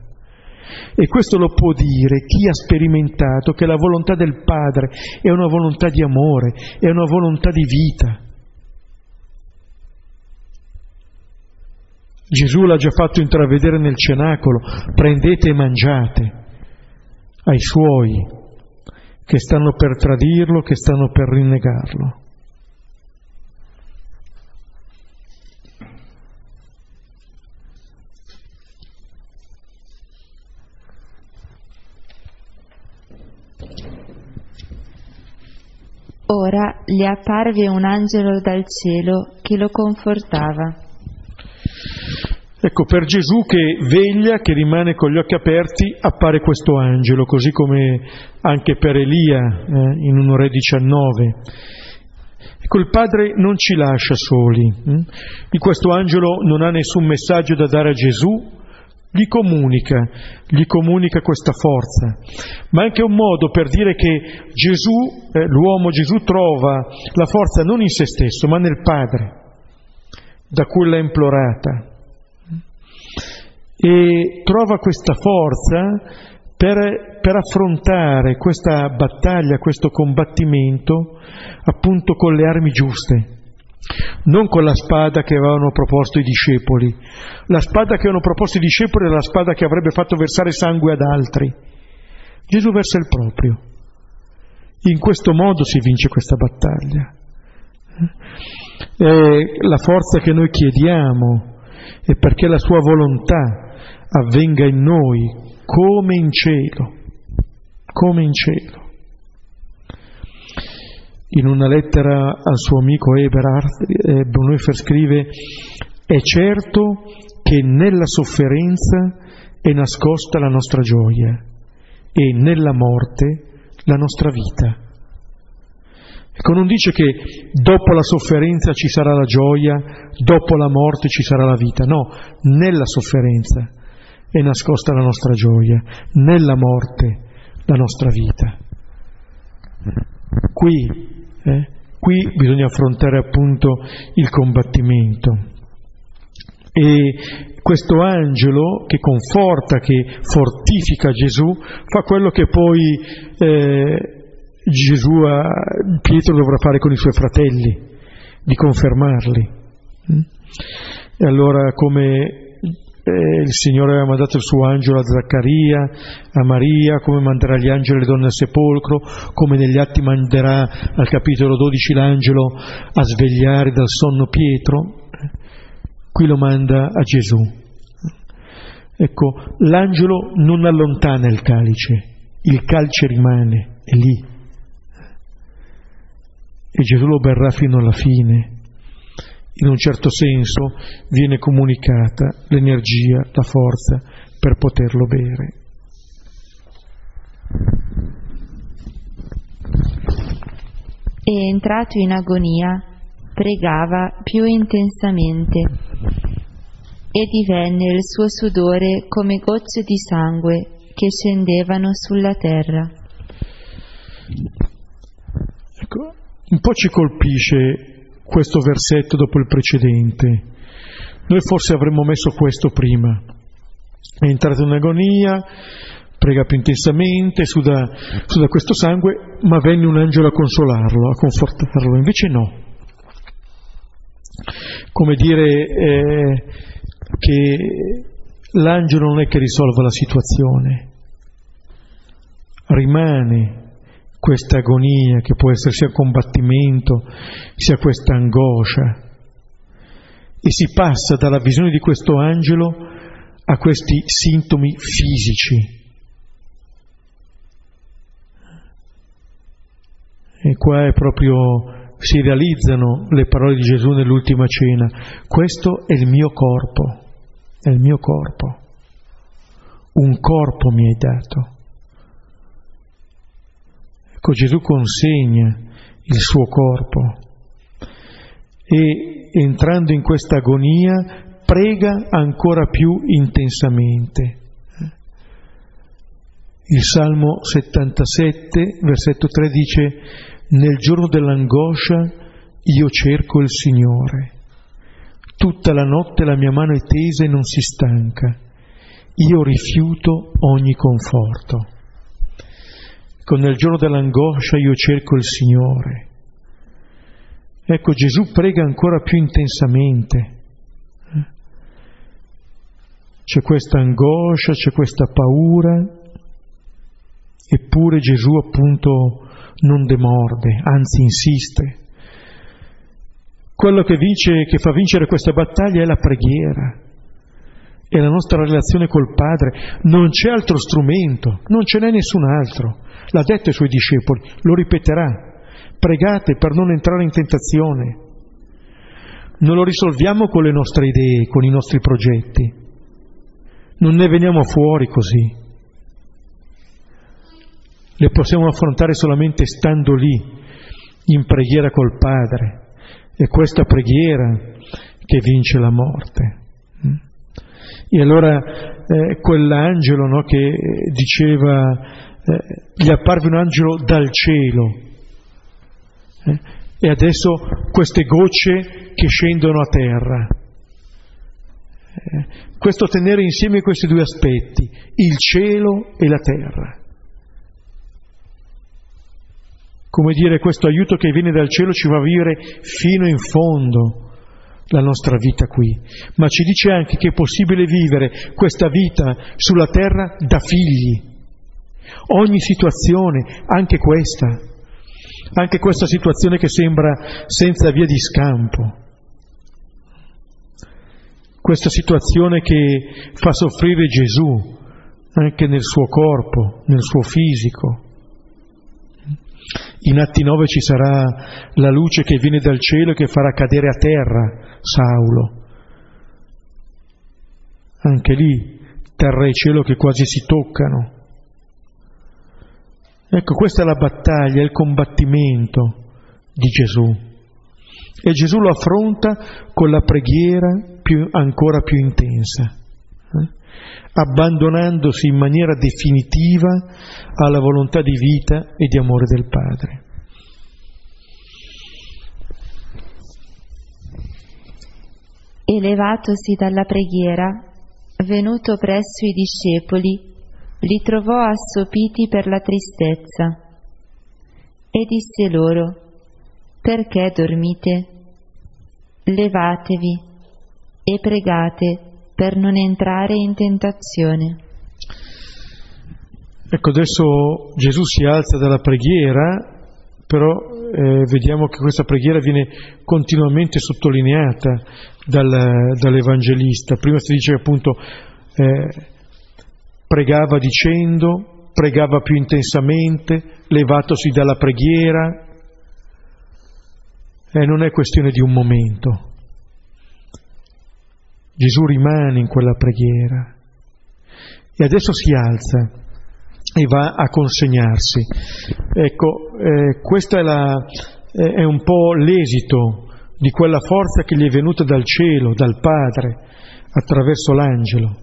[0.96, 4.90] E questo lo può dire chi ha sperimentato che la volontà del Padre
[5.22, 8.22] è una volontà di amore, è una volontà di vita.
[12.28, 14.62] Gesù l'ha già fatto intravedere nel cenacolo,
[14.96, 16.34] prendete e mangiate
[17.44, 18.26] ai suoi
[19.26, 22.22] che stanno per tradirlo, che stanno per rinnegarlo.
[36.26, 40.76] Ora gli apparve un angelo dal cielo che lo confortava.
[42.66, 47.52] Ecco, per Gesù che veglia, che rimane con gli occhi aperti, appare questo angelo, così
[47.52, 48.00] come
[48.40, 51.36] anche per Elia eh, in 1 Re 19.
[52.62, 54.74] Ecco, il Padre non ci lascia soli.
[54.86, 55.02] Hm?
[55.58, 58.30] Questo angelo non ha nessun messaggio da dare a Gesù,
[59.16, 60.10] gli comunica,
[60.48, 62.18] gli comunica questa forza,
[62.72, 67.82] ma anche un modo per dire che Gesù, eh, l'uomo Gesù trova la forza non
[67.82, 69.42] in se stesso, ma nel Padre,
[70.48, 71.92] da cui l'ha implorata.
[73.76, 76.02] E trova questa forza
[76.58, 81.20] per, per affrontare questa battaglia, questo combattimento,
[81.66, 83.42] appunto con le armi giuste
[84.26, 86.96] non con la spada che avevano proposto i discepoli.
[87.48, 90.94] La spada che avevano proposto i discepoli era la spada che avrebbe fatto versare sangue
[90.94, 91.54] ad altri.
[92.46, 93.60] Gesù versa il proprio.
[94.84, 97.14] In questo modo si vince questa battaglia.
[98.98, 101.52] E la forza che noi chiediamo
[102.06, 103.72] è perché la sua volontà
[104.10, 106.94] avvenga in noi come in cielo,
[107.92, 108.83] come in cielo
[111.36, 115.28] in una lettera al suo amico Eberhard, eh, Bonhoeffer scrive
[116.06, 117.04] è certo
[117.42, 119.18] che nella sofferenza
[119.62, 121.44] è nascosta la nostra gioia
[122.12, 123.44] e nella morte
[123.86, 124.78] la nostra vita.
[126.36, 127.14] Ecco, non dice che
[127.54, 129.82] dopo la sofferenza ci sarà la gioia,
[130.18, 132.10] dopo la morte ci sarà la vita, no,
[132.42, 133.72] nella sofferenza
[134.30, 135.82] è nascosta la nostra gioia,
[136.14, 137.22] nella morte
[137.66, 138.58] la nostra vita.
[140.54, 141.13] Qui
[141.44, 141.68] eh?
[142.00, 143.80] Qui bisogna affrontare appunto
[144.16, 145.32] il combattimento.
[146.74, 147.16] E
[147.62, 151.46] questo angelo che conforta, che fortifica Gesù,
[151.86, 152.80] fa quello che poi
[153.38, 153.98] eh,
[154.66, 155.48] Gesù, ha,
[156.02, 157.80] Pietro dovrà fare con i suoi fratelli,
[158.44, 159.50] di confermarli.
[160.12, 160.20] Mm?
[161.18, 162.43] E allora come
[163.06, 165.90] eh, il Signore aveva mandato il suo angelo a Zaccaria,
[166.32, 169.02] a Maria, come manderà gli angeli le donne al sepolcro,
[169.34, 170.62] come negli atti manderà
[170.96, 175.10] al capitolo 12 l'angelo a svegliare dal sonno Pietro,
[176.14, 177.38] qui lo manda a Gesù.
[178.96, 182.04] Ecco, l'angelo non allontana il calice,
[182.44, 184.32] il calce rimane, è lì.
[186.72, 188.53] E Gesù lo berrà fino alla fine
[189.56, 190.74] in un certo senso
[191.10, 194.02] viene comunicata l'energia, la forza
[194.40, 195.54] per poterlo bere.
[201.24, 202.84] E entrato in agonia,
[203.34, 205.60] pregava più intensamente
[207.12, 212.92] e divenne il suo sudore come gocce di sangue che scendevano sulla terra.
[215.80, 216.14] Ecco,
[216.50, 217.93] un po' ci colpisce
[218.34, 220.42] questo versetto dopo il precedente.
[221.28, 223.22] Noi forse avremmo messo questo prima.
[224.18, 225.40] È entrato in agonia,
[226.18, 227.88] prega più intensamente, suda,
[228.26, 231.96] suda questo sangue, ma venne un angelo a consolarlo, a confortarlo.
[231.96, 232.54] Invece no.
[234.92, 236.44] Come dire eh,
[237.20, 237.58] che
[238.54, 240.90] l'angelo non è che risolva la situazione,
[242.66, 243.63] rimane
[244.24, 247.04] questa agonia che può essere sia combattimento,
[247.58, 249.12] sia questa angoscia.
[250.40, 252.74] E si passa dalla visione di questo angelo
[253.44, 255.82] a questi sintomi fisici.
[260.42, 264.88] E qua è proprio si realizzano le parole di Gesù nell'ultima cena.
[265.28, 267.12] Questo è il mio corpo,
[267.60, 268.58] è il mio corpo.
[269.92, 271.53] Un corpo mi hai dato.
[274.26, 275.54] Ecco, Gesù consegna
[276.04, 277.20] il suo corpo
[278.64, 284.38] e entrando in questa agonia prega ancora più intensamente.
[286.68, 289.82] Il Salmo 77, versetto 3 dice,
[290.52, 292.10] nel giorno dell'angoscia
[292.62, 294.32] io cerco il Signore.
[295.36, 298.38] Tutta la notte la mia mano è tesa e non si stanca.
[299.16, 301.73] Io rifiuto ogni conforto.
[303.24, 306.08] Ecco, nel giorno dell'angoscia io cerco il Signore.
[307.64, 310.42] Ecco, Gesù prega ancora più intensamente.
[313.24, 315.88] C'è questa angoscia, c'è questa paura,
[317.48, 321.78] eppure Gesù appunto non demorde, anzi insiste.
[323.56, 326.78] Quello che, vince, che fa vincere questa battaglia è la preghiera
[327.98, 329.80] è la nostra relazione col Padre.
[329.84, 332.78] Non c'è altro strumento, non ce n'è nessun altro.
[333.10, 335.32] L'ha detto ai suoi discepoli, lo ripeterà.
[335.78, 337.98] Pregate per non entrare in tentazione.
[339.40, 342.54] Non lo risolviamo con le nostre idee, con i nostri progetti.
[343.78, 345.36] Non ne veniamo fuori così.
[347.96, 350.20] Le possiamo affrontare solamente stando lì,
[351.06, 352.74] in preghiera col Padre.
[353.16, 354.36] È questa preghiera
[355.06, 356.43] che vince la morte.
[357.96, 360.52] E allora eh, quell'angelo no, che
[360.92, 361.80] diceva,
[362.24, 364.66] eh, gli apparve un angelo dal cielo,
[366.26, 366.40] eh,
[366.80, 367.36] e adesso
[367.72, 370.28] queste gocce che scendono a terra.
[371.94, 372.26] Eh,
[372.58, 376.80] questo tenere insieme questi due aspetti, il cielo e la terra.
[379.92, 384.13] Come dire, questo aiuto che viene dal cielo ci fa vivere fino in fondo
[384.74, 385.80] la nostra vita qui,
[386.16, 391.12] ma ci dice anche che è possibile vivere questa vita sulla terra da figli.
[392.08, 394.28] Ogni situazione, anche questa,
[395.34, 398.78] anche questa situazione che sembra senza via di scampo,
[401.40, 404.62] questa situazione che fa soffrire Gesù
[405.14, 407.82] anche nel suo corpo, nel suo fisico,
[409.86, 411.04] in Atti 9 ci sarà
[411.54, 415.42] la luce che viene dal cielo e che farà cadere a terra Saulo.
[417.82, 418.60] Anche lì
[418.96, 420.92] terra e cielo che quasi si toccano.
[423.10, 425.84] Ecco, questa è la battaglia, il combattimento
[426.34, 426.96] di Gesù.
[428.06, 429.18] E Gesù lo affronta
[429.54, 432.62] con la preghiera più, ancora più intensa
[433.94, 436.50] abbandonandosi in maniera definitiva
[437.16, 439.83] alla volontà di vita e di amore del Padre.
[445.56, 447.44] Elevatosi dalla preghiera,
[448.06, 450.12] venuto presso i discepoli,
[450.60, 453.40] li trovò assopiti per la tristezza
[454.72, 455.76] e disse loro,
[456.62, 457.88] perché dormite?
[459.04, 460.02] Levatevi
[460.84, 461.80] e pregate
[462.16, 464.38] per non entrare in tentazione.
[466.50, 469.54] Ecco, adesso Gesù si alza dalla preghiera,
[470.08, 470.32] però
[470.74, 472.48] eh, vediamo che questa preghiera viene
[472.84, 474.62] continuamente sottolineata
[475.06, 475.28] dal,
[475.80, 476.76] dall'Evangelista.
[476.76, 477.76] Prima si dice appunto
[478.36, 478.68] eh,
[479.88, 485.26] pregava dicendo, pregava più intensamente, levatosi dalla preghiera.
[487.32, 489.14] Eh, non è questione di un momento,
[491.36, 493.34] Gesù rimane in quella preghiera
[494.56, 495.82] e adesso si alza
[496.56, 498.02] e va a consegnarsi.
[498.72, 500.54] Ecco, eh, questo è, la,
[501.12, 506.18] è un po' l'esito di quella forza che gli è venuta dal cielo, dal Padre,
[506.72, 507.98] attraverso l'angelo.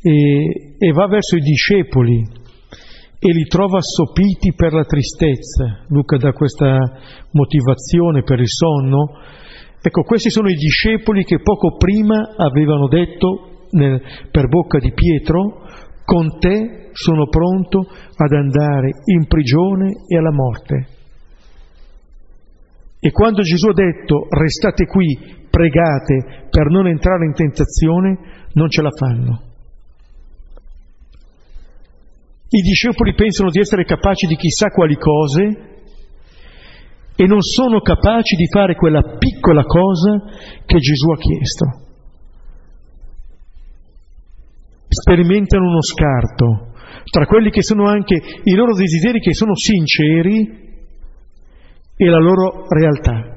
[0.00, 2.40] E, e va verso i discepoli
[3.24, 5.84] e li trova assopiti per la tristezza.
[5.88, 6.76] Luca dà questa
[7.30, 9.12] motivazione per il sonno.
[9.80, 15.62] Ecco, questi sono i discepoli che poco prima avevano detto nel, per bocca di Pietro,
[16.04, 20.91] con te sono pronto ad andare in prigione e alla morte.
[23.04, 25.18] E quando Gesù ha detto restate qui,
[25.50, 29.42] pregate per non entrare in tentazione, non ce la fanno.
[32.48, 35.40] I discepoli pensano di essere capaci di chissà quali cose
[37.16, 40.22] e non sono capaci di fare quella piccola cosa
[40.64, 41.80] che Gesù ha chiesto.
[44.86, 46.70] Sperimentano uno scarto
[47.10, 50.70] tra quelli che sono anche i loro desideri che sono sinceri
[52.04, 53.30] e la loro realtà.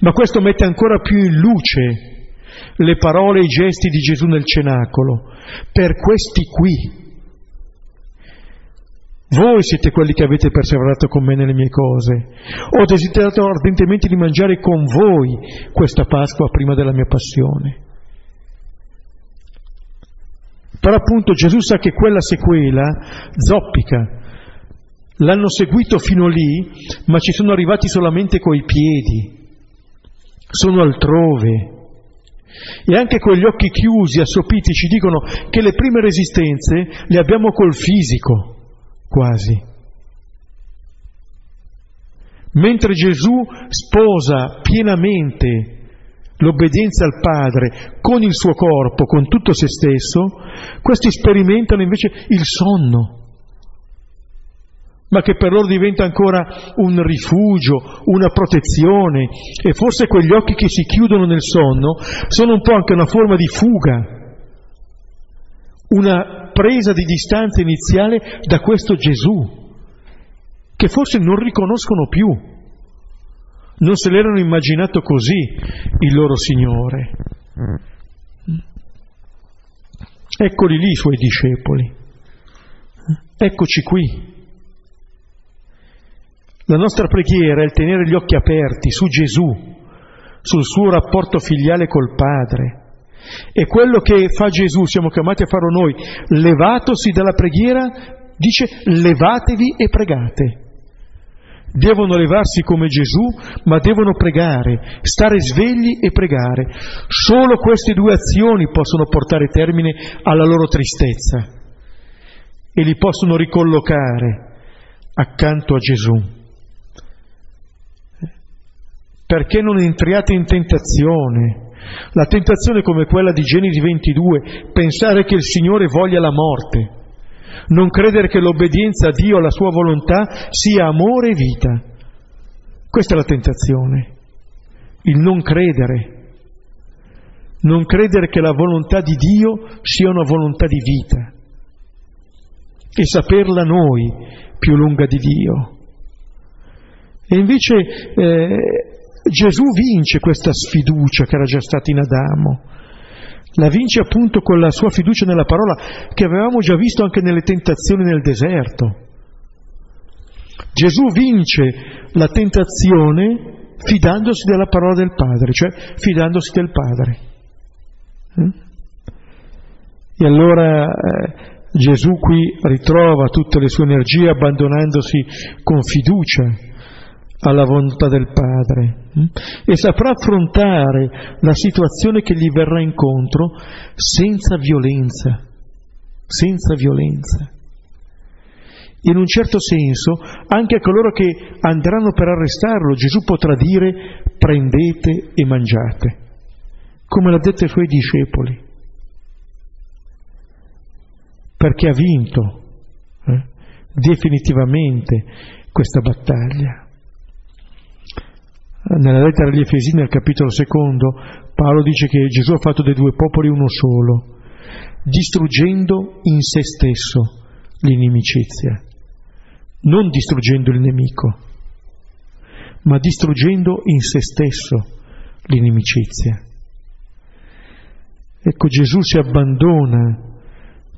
[0.00, 2.10] Ma questo mette ancora più in luce
[2.76, 5.28] le parole e i gesti di Gesù nel cenacolo.
[5.72, 6.98] Per questi qui
[9.30, 12.28] voi siete quelli che avete perseverato con me nelle mie cose.
[12.70, 15.38] Ho desiderato ardentemente di mangiare con voi
[15.72, 17.88] questa Pasqua prima della mia passione.
[20.80, 22.88] Però appunto Gesù sa che quella sequela
[23.36, 24.19] zoppica.
[25.22, 26.66] L'hanno seguito fino lì,
[27.06, 29.48] ma ci sono arrivati solamente coi piedi.
[30.48, 31.78] Sono altrove.
[32.84, 37.74] E anche quegli occhi chiusi, assopiti, ci dicono che le prime resistenze le abbiamo col
[37.74, 38.56] fisico
[39.08, 39.68] quasi.
[42.52, 45.78] Mentre Gesù sposa pienamente
[46.38, 50.24] l'obbedienza al Padre con il suo corpo, con tutto se stesso,
[50.80, 53.19] questi sperimentano invece il sonno,
[55.10, 59.28] ma che per loro diventa ancora un rifugio, una protezione
[59.62, 61.96] e forse quegli occhi che si chiudono nel sonno
[62.28, 64.18] sono un po' anche una forma di fuga,
[65.88, 69.58] una presa di distanza iniziale da questo Gesù,
[70.76, 72.26] che forse non riconoscono più,
[73.78, 75.56] non se l'erano immaginato così
[75.98, 77.10] il loro Signore.
[80.38, 81.92] Eccoli lì i suoi discepoli,
[83.36, 84.29] eccoci qui.
[86.70, 89.50] La nostra preghiera è il tenere gli occhi aperti su Gesù,
[90.40, 92.92] sul suo rapporto filiale col Padre,
[93.52, 95.96] e quello che fa Gesù, siamo chiamati a farlo noi,
[96.28, 97.88] levatosi dalla preghiera,
[98.36, 100.58] dice levatevi e pregate.
[101.72, 103.26] Devono levarsi come Gesù,
[103.64, 106.68] ma devono pregare, stare svegli e pregare.
[107.08, 109.92] Solo queste due azioni possono portare termine
[110.22, 111.48] alla loro tristezza
[112.72, 114.52] e li possono ricollocare
[115.14, 116.38] accanto a Gesù.
[119.30, 121.70] Perché non entriate in tentazione?
[122.14, 126.90] La tentazione come quella di Genesi 22, pensare che il Signore voglia la morte,
[127.68, 131.80] non credere che l'obbedienza a Dio, alla sua volontà, sia amore e vita.
[132.90, 134.08] Questa è la tentazione,
[135.02, 136.32] il non credere,
[137.60, 141.32] non credere che la volontà di Dio sia una volontà di vita
[142.92, 144.12] e saperla noi
[144.58, 145.76] più lunga di Dio.
[147.28, 147.76] E invece
[148.16, 148.89] eh,
[149.22, 152.62] Gesù vince questa sfiducia che era già stata in Adamo.
[153.54, 155.76] La vince appunto con la sua fiducia nella parola
[156.14, 159.08] che avevamo già visto anche nelle tentazioni nel deserto.
[160.72, 167.18] Gesù vince la tentazione fidandosi della parola del Padre, cioè fidandosi del Padre.
[168.40, 168.68] Mm?
[170.16, 175.24] E allora eh, Gesù qui ritrova tutte le sue energie abbandonandosi
[175.62, 176.68] con fiducia
[177.40, 179.24] alla volontà del Padre hm?
[179.64, 183.52] e saprà affrontare la situazione che gli verrà incontro
[183.94, 185.40] senza violenza,
[186.26, 187.50] senza violenza.
[189.02, 195.30] In un certo senso, anche a coloro che andranno per arrestarlo, Gesù potrà dire prendete
[195.34, 196.18] e mangiate,
[197.06, 198.62] come l'ha detto ai suoi discepoli,
[201.56, 202.62] perché ha vinto
[203.24, 203.44] eh,
[203.94, 205.24] definitivamente
[205.72, 206.79] questa battaglia.
[208.82, 211.14] Nella lettera agli Efesini, al capitolo secondo,
[211.54, 214.38] Paolo dice che Gesù ha fatto dei due popoli uno solo,
[215.04, 217.20] distruggendo in se stesso
[217.80, 218.82] l'inimicizia,
[219.82, 221.36] non distruggendo il nemico,
[222.84, 224.86] ma distruggendo in se stesso
[225.44, 226.42] l'inimicizia.
[228.42, 230.18] Ecco, Gesù si abbandona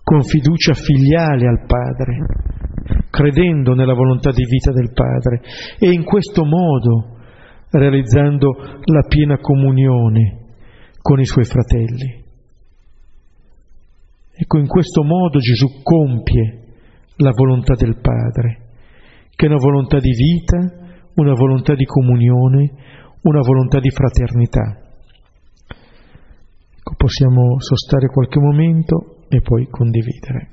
[0.04, 5.42] con fiducia filiale al Padre, credendo nella volontà di vita del Padre
[5.78, 7.11] e in questo modo
[7.72, 8.52] realizzando
[8.84, 10.38] la piena comunione
[11.00, 12.20] con i suoi fratelli.
[14.34, 16.60] Ecco, in questo modo Gesù compie
[17.16, 18.60] la volontà del Padre,
[19.34, 20.58] che è una volontà di vita,
[21.14, 22.72] una volontà di comunione,
[23.22, 24.80] una volontà di fraternità.
[26.78, 30.50] Ecco, possiamo sostare qualche momento e poi condividere.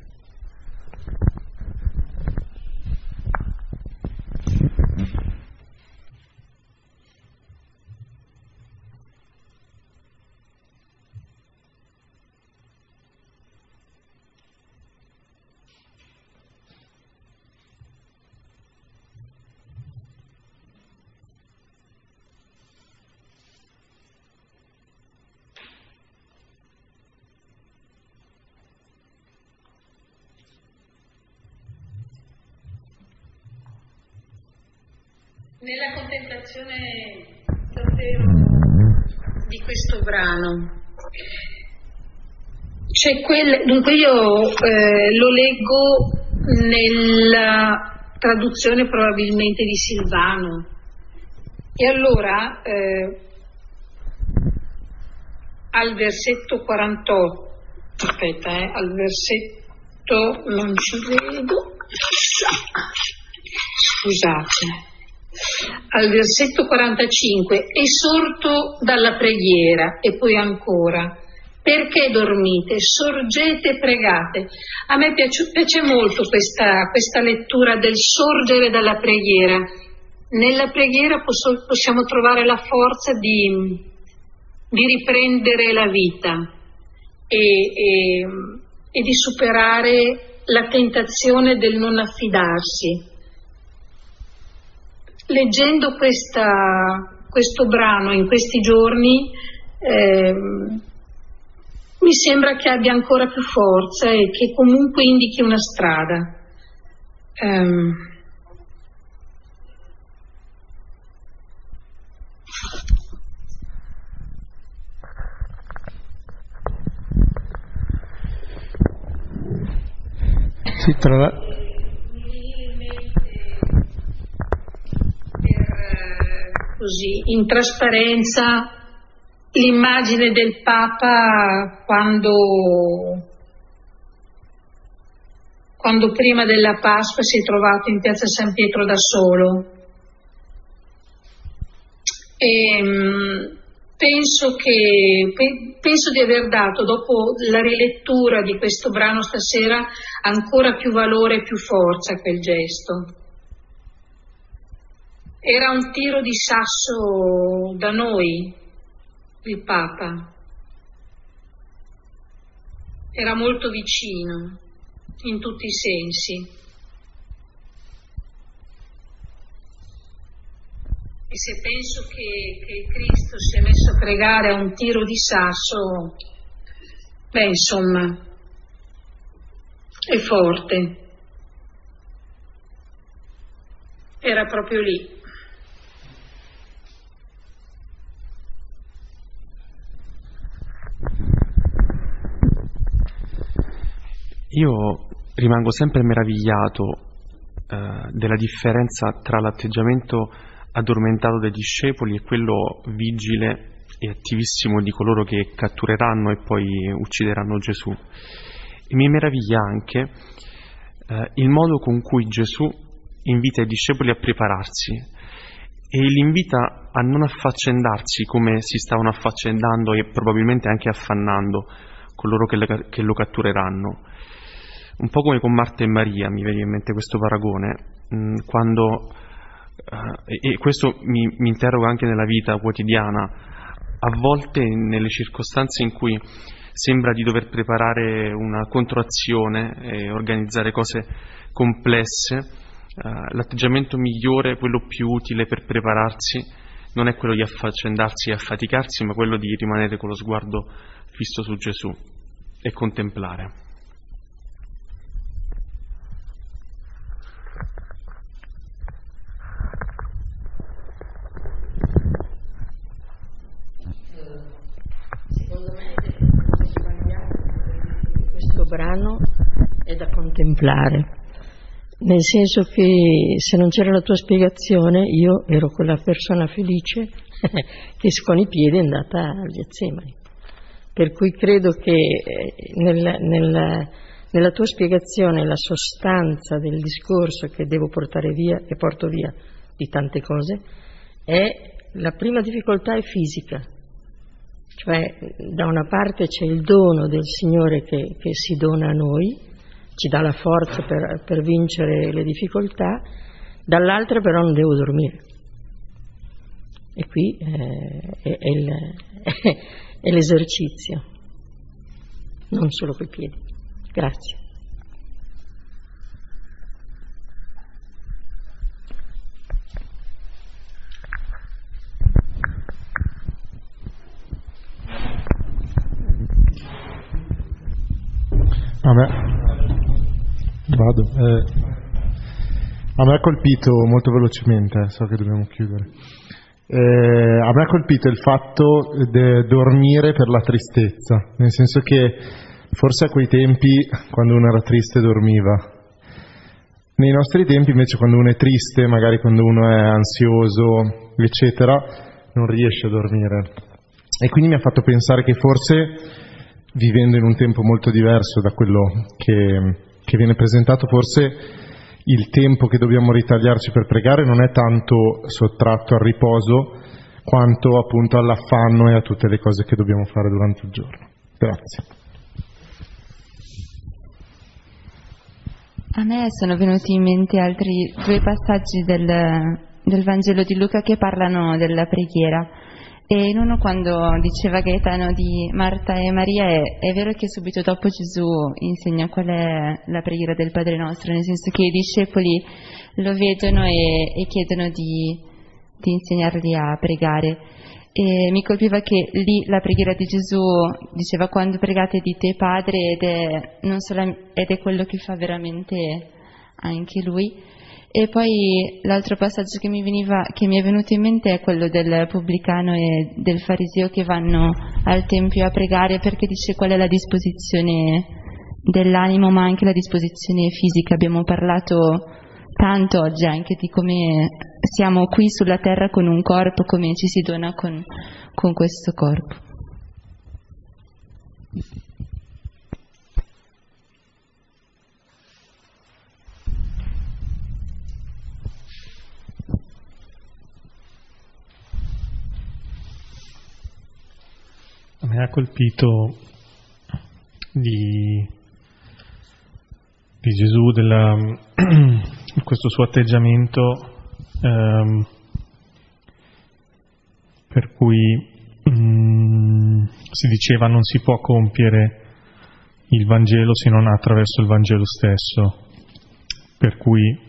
[35.62, 35.92] Nella
[36.50, 37.26] contemplazione
[37.74, 38.24] davvero
[39.48, 40.78] di questo brano.
[43.24, 46.12] Quel, dunque io eh, lo leggo
[46.68, 50.66] nella traduzione probabilmente di Silvano.
[51.76, 53.20] E allora eh,
[55.70, 57.48] al versetto 48
[58.06, 61.78] aspetta eh, al versetto non ci vedo.
[64.02, 64.89] Scusate
[65.90, 71.18] al versetto 45, esorto dalla preghiera e poi ancora,
[71.62, 72.76] perché dormite?
[72.80, 74.48] Sorgete e pregate.
[74.88, 79.60] A me piace, piace molto questa, questa, lettura del sorgere dalla preghiera.
[80.30, 83.78] Nella preghiera posso, possiamo trovare la forza di,
[84.70, 86.54] di riprendere la vita
[87.28, 88.20] e, e,
[88.92, 93.09] e di superare la tentazione del non affidarsi
[95.30, 99.32] leggendo questa, questo brano in questi giorni
[99.80, 100.34] eh,
[102.02, 106.36] mi sembra che abbia ancora più forza e che comunque indichi una strada.
[107.42, 107.94] Um,
[120.84, 121.49] sì, tra,
[126.80, 128.72] così in trasparenza
[129.52, 132.32] l'immagine del Papa quando,
[135.76, 139.78] quando prima della Pasqua si è trovato in piazza San Pietro da solo.
[142.38, 143.58] E, mm,
[143.98, 145.34] penso, che,
[145.82, 149.86] penso di aver dato, dopo la rilettura di questo brano stasera,
[150.22, 153.19] ancora più valore e più forza a quel gesto.
[155.42, 158.54] Era un tiro di sasso da noi,
[159.44, 160.36] il Papa.
[163.10, 164.60] Era molto vicino
[165.24, 166.58] in tutti i sensi.
[171.32, 175.18] E se penso che, che Cristo si è messo a pregare a un tiro di
[175.18, 176.16] sasso,
[177.32, 178.28] beh, insomma,
[180.06, 180.98] è forte.
[184.20, 185.19] Era proprio lì.
[194.60, 196.84] Io rimango sempre meravigliato
[197.66, 200.30] eh, della differenza tra l'atteggiamento
[200.74, 207.58] addormentato dei discepoli e quello vigile e attivissimo di coloro che cattureranno e poi uccideranno
[207.60, 207.90] Gesù.
[207.90, 210.00] E mi meraviglia anche
[211.08, 212.70] eh, il modo con cui Gesù
[213.24, 214.94] invita i discepoli a prepararsi
[215.90, 221.66] e li invita a non affaccendarsi come si stavano affaccendando e probabilmente anche affannando
[222.14, 224.08] coloro che, le, che lo cattureranno
[225.00, 227.76] un po' come con Marta e Maria, mi viene in mente questo paragone,
[228.14, 229.14] mm, quando,
[229.78, 233.24] eh, e questo mi, mi interroga anche nella vita quotidiana,
[234.00, 236.20] a volte nelle circostanze in cui
[236.72, 241.06] sembra di dover preparare una controazione e organizzare cose
[241.54, 246.40] complesse, eh, l'atteggiamento migliore, quello più utile per prepararsi,
[246.96, 250.68] non è quello di affaccendarsi e affaticarsi, ma quello di rimanere con lo sguardo
[251.12, 251.90] fisso su Gesù
[252.62, 253.68] e contemplare.
[268.70, 269.18] Brano
[269.84, 271.18] è da contemplare,
[272.00, 277.10] nel senso che se non c'era la tua spiegazione io ero quella persona felice
[277.98, 280.16] che con i piedi è andata agli Getsemani.
[280.94, 283.90] Per cui credo che eh, nel, nel,
[284.32, 289.34] nella tua spiegazione la sostanza del discorso che devo portare via e porto via
[289.76, 290.60] di tante cose
[291.24, 293.62] è la prima difficoltà è fisica,
[294.80, 295.14] cioè
[295.54, 299.38] da una parte c'è il dono del Signore che, che si dona a noi,
[299.94, 303.02] ci dà la forza per, per vincere le difficoltà,
[303.66, 305.24] dall'altra però non devo dormire.
[306.94, 308.70] E qui eh, è, è, il,
[310.00, 311.04] è l'esercizio,
[312.52, 313.38] non solo coi piedi.
[313.92, 314.38] Grazie.
[328.82, 329.08] A me,
[330.68, 331.02] vado.
[331.04, 331.44] Eh,
[332.96, 335.90] a me ha colpito molto velocemente, eh, so che dobbiamo chiudere.
[336.66, 342.16] Eh, a me ha colpito il fatto di dormire per la tristezza, nel senso che
[342.72, 345.56] forse a quei tempi, quando uno era triste, dormiva.
[346.96, 351.76] Nei nostri tempi, invece, quando uno è triste, magari quando uno è ansioso, eccetera,
[352.34, 353.52] non riesce a dormire.
[354.22, 356.28] E quindi mi ha fatto pensare che forse
[356.74, 361.32] vivendo in un tempo molto diverso da quello che, che viene presentato, forse
[362.04, 366.78] il tempo che dobbiamo ritagliarci per pregare non è tanto sottratto al riposo
[367.24, 371.08] quanto appunto all'affanno e a tutte le cose che dobbiamo fare durante il giorno.
[371.38, 371.84] Grazie.
[375.92, 379.06] A me sono venuti in mente altri due passaggi del,
[379.84, 382.48] del Vangelo di Luca che parlano della preghiera.
[383.12, 387.64] E in uno quando diceva Gaetano di Marta e Maria, è, è, vero che subito
[387.64, 388.24] dopo Gesù
[388.60, 392.40] insegna qual è la preghiera del Padre nostro, nel senso che i discepoli
[392.98, 395.20] lo vedono e, e chiedono di,
[395.80, 397.40] di, insegnarli a pregare.
[397.92, 400.44] E mi colpiva che lì la preghiera di Gesù
[400.94, 405.76] diceva quando pregate dite Padre ed è, solo, ed è quello che fa veramente
[406.58, 407.34] anche Lui.
[407.92, 411.70] E poi l'altro passaggio che mi, veniva, che mi, è venuto in mente è quello
[411.70, 414.52] del pubblicano e del fariseo che vanno
[414.84, 418.06] al Tempio a pregare perché dice qual è la disposizione
[418.62, 420.94] dell'animo ma anche la disposizione fisica.
[420.94, 421.78] Abbiamo parlato
[422.54, 424.28] tanto oggi anche di come
[424.62, 427.84] siamo qui sulla terra con un corpo, come ci si dona con,
[428.36, 429.36] con questo corpo.
[445.10, 446.16] Me ha colpito
[447.52, 448.30] di,
[450.22, 451.16] di Gesù, della,
[452.44, 454.04] questo suo atteggiamento
[454.40, 455.08] ehm,
[457.48, 457.98] per cui
[458.70, 462.06] mm, si diceva non si può compiere
[462.90, 465.70] il Vangelo se non attraverso il Vangelo stesso,
[466.56, 467.20] per cui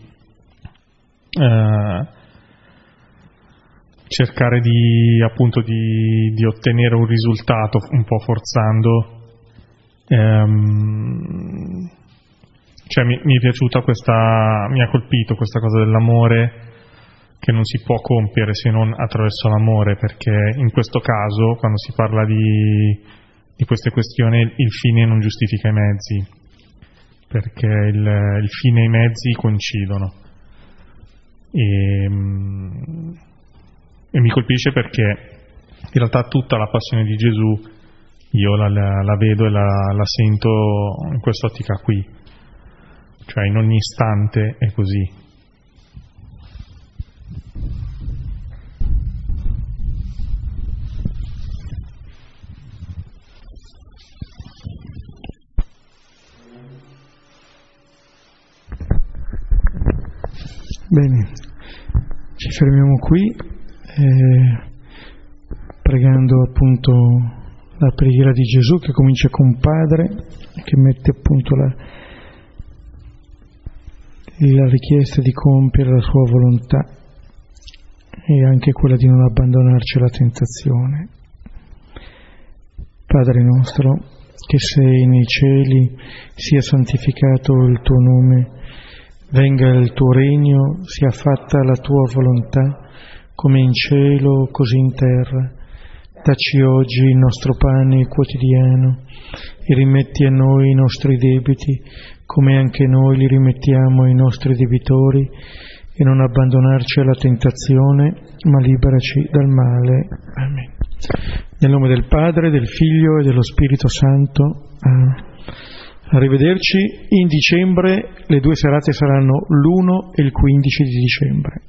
[1.31, 2.07] eh,
[4.11, 9.19] cercare di, appunto, di, di, ottenere un risultato un po' forzando.
[10.07, 11.89] Ehm,
[12.87, 16.69] cioè mi, mi, è piaciuta questa, mi ha colpito questa cosa dell'amore
[17.39, 21.93] che non si può compiere se non attraverso l'amore, perché in questo caso, quando si
[21.95, 23.01] parla di,
[23.55, 26.27] di queste questioni, il fine non giustifica i mezzi,
[27.29, 30.13] perché il, il fine e i mezzi coincidono.
[31.53, 33.29] E, ehm,
[34.11, 35.01] e mi colpisce perché
[35.81, 37.79] in realtà tutta la passione di Gesù
[38.31, 40.49] io la, la, la vedo e la, la sento
[41.11, 42.05] in quest'ottica qui,
[43.25, 45.19] cioè in ogni istante è così.
[60.87, 61.31] Bene,
[62.35, 63.50] ci fermiamo qui
[63.97, 64.69] eh,
[65.81, 66.91] pregando appunto
[67.77, 70.07] la preghiera di Gesù che comincia con Padre,
[70.63, 71.75] che mette appunto la,
[74.37, 76.85] la richiesta di compiere la sua volontà
[78.23, 81.09] e anche quella di non abbandonarci alla tentazione.
[83.05, 83.97] Padre nostro,
[84.47, 85.95] che sei nei cieli,
[86.35, 88.49] sia santificato il tuo nome,
[89.31, 92.89] venga il tuo regno, sia fatta la tua volontà
[93.41, 95.51] come in cielo, così in terra.
[96.23, 98.99] Dacci oggi il nostro pane quotidiano
[99.65, 101.81] e rimetti a noi i nostri debiti,
[102.23, 105.27] come anche noi li rimettiamo ai nostri debitori,
[105.93, 108.13] e non abbandonarci alla tentazione,
[108.45, 110.07] ma liberaci dal male.
[110.35, 110.73] Amen.
[111.57, 114.67] Nel nome del Padre, del Figlio e dello Spirito Santo.
[114.81, 115.15] Amen.
[116.11, 116.77] Arrivederci,
[117.09, 121.61] in dicembre le due serate saranno l'1 e il 15 di dicembre.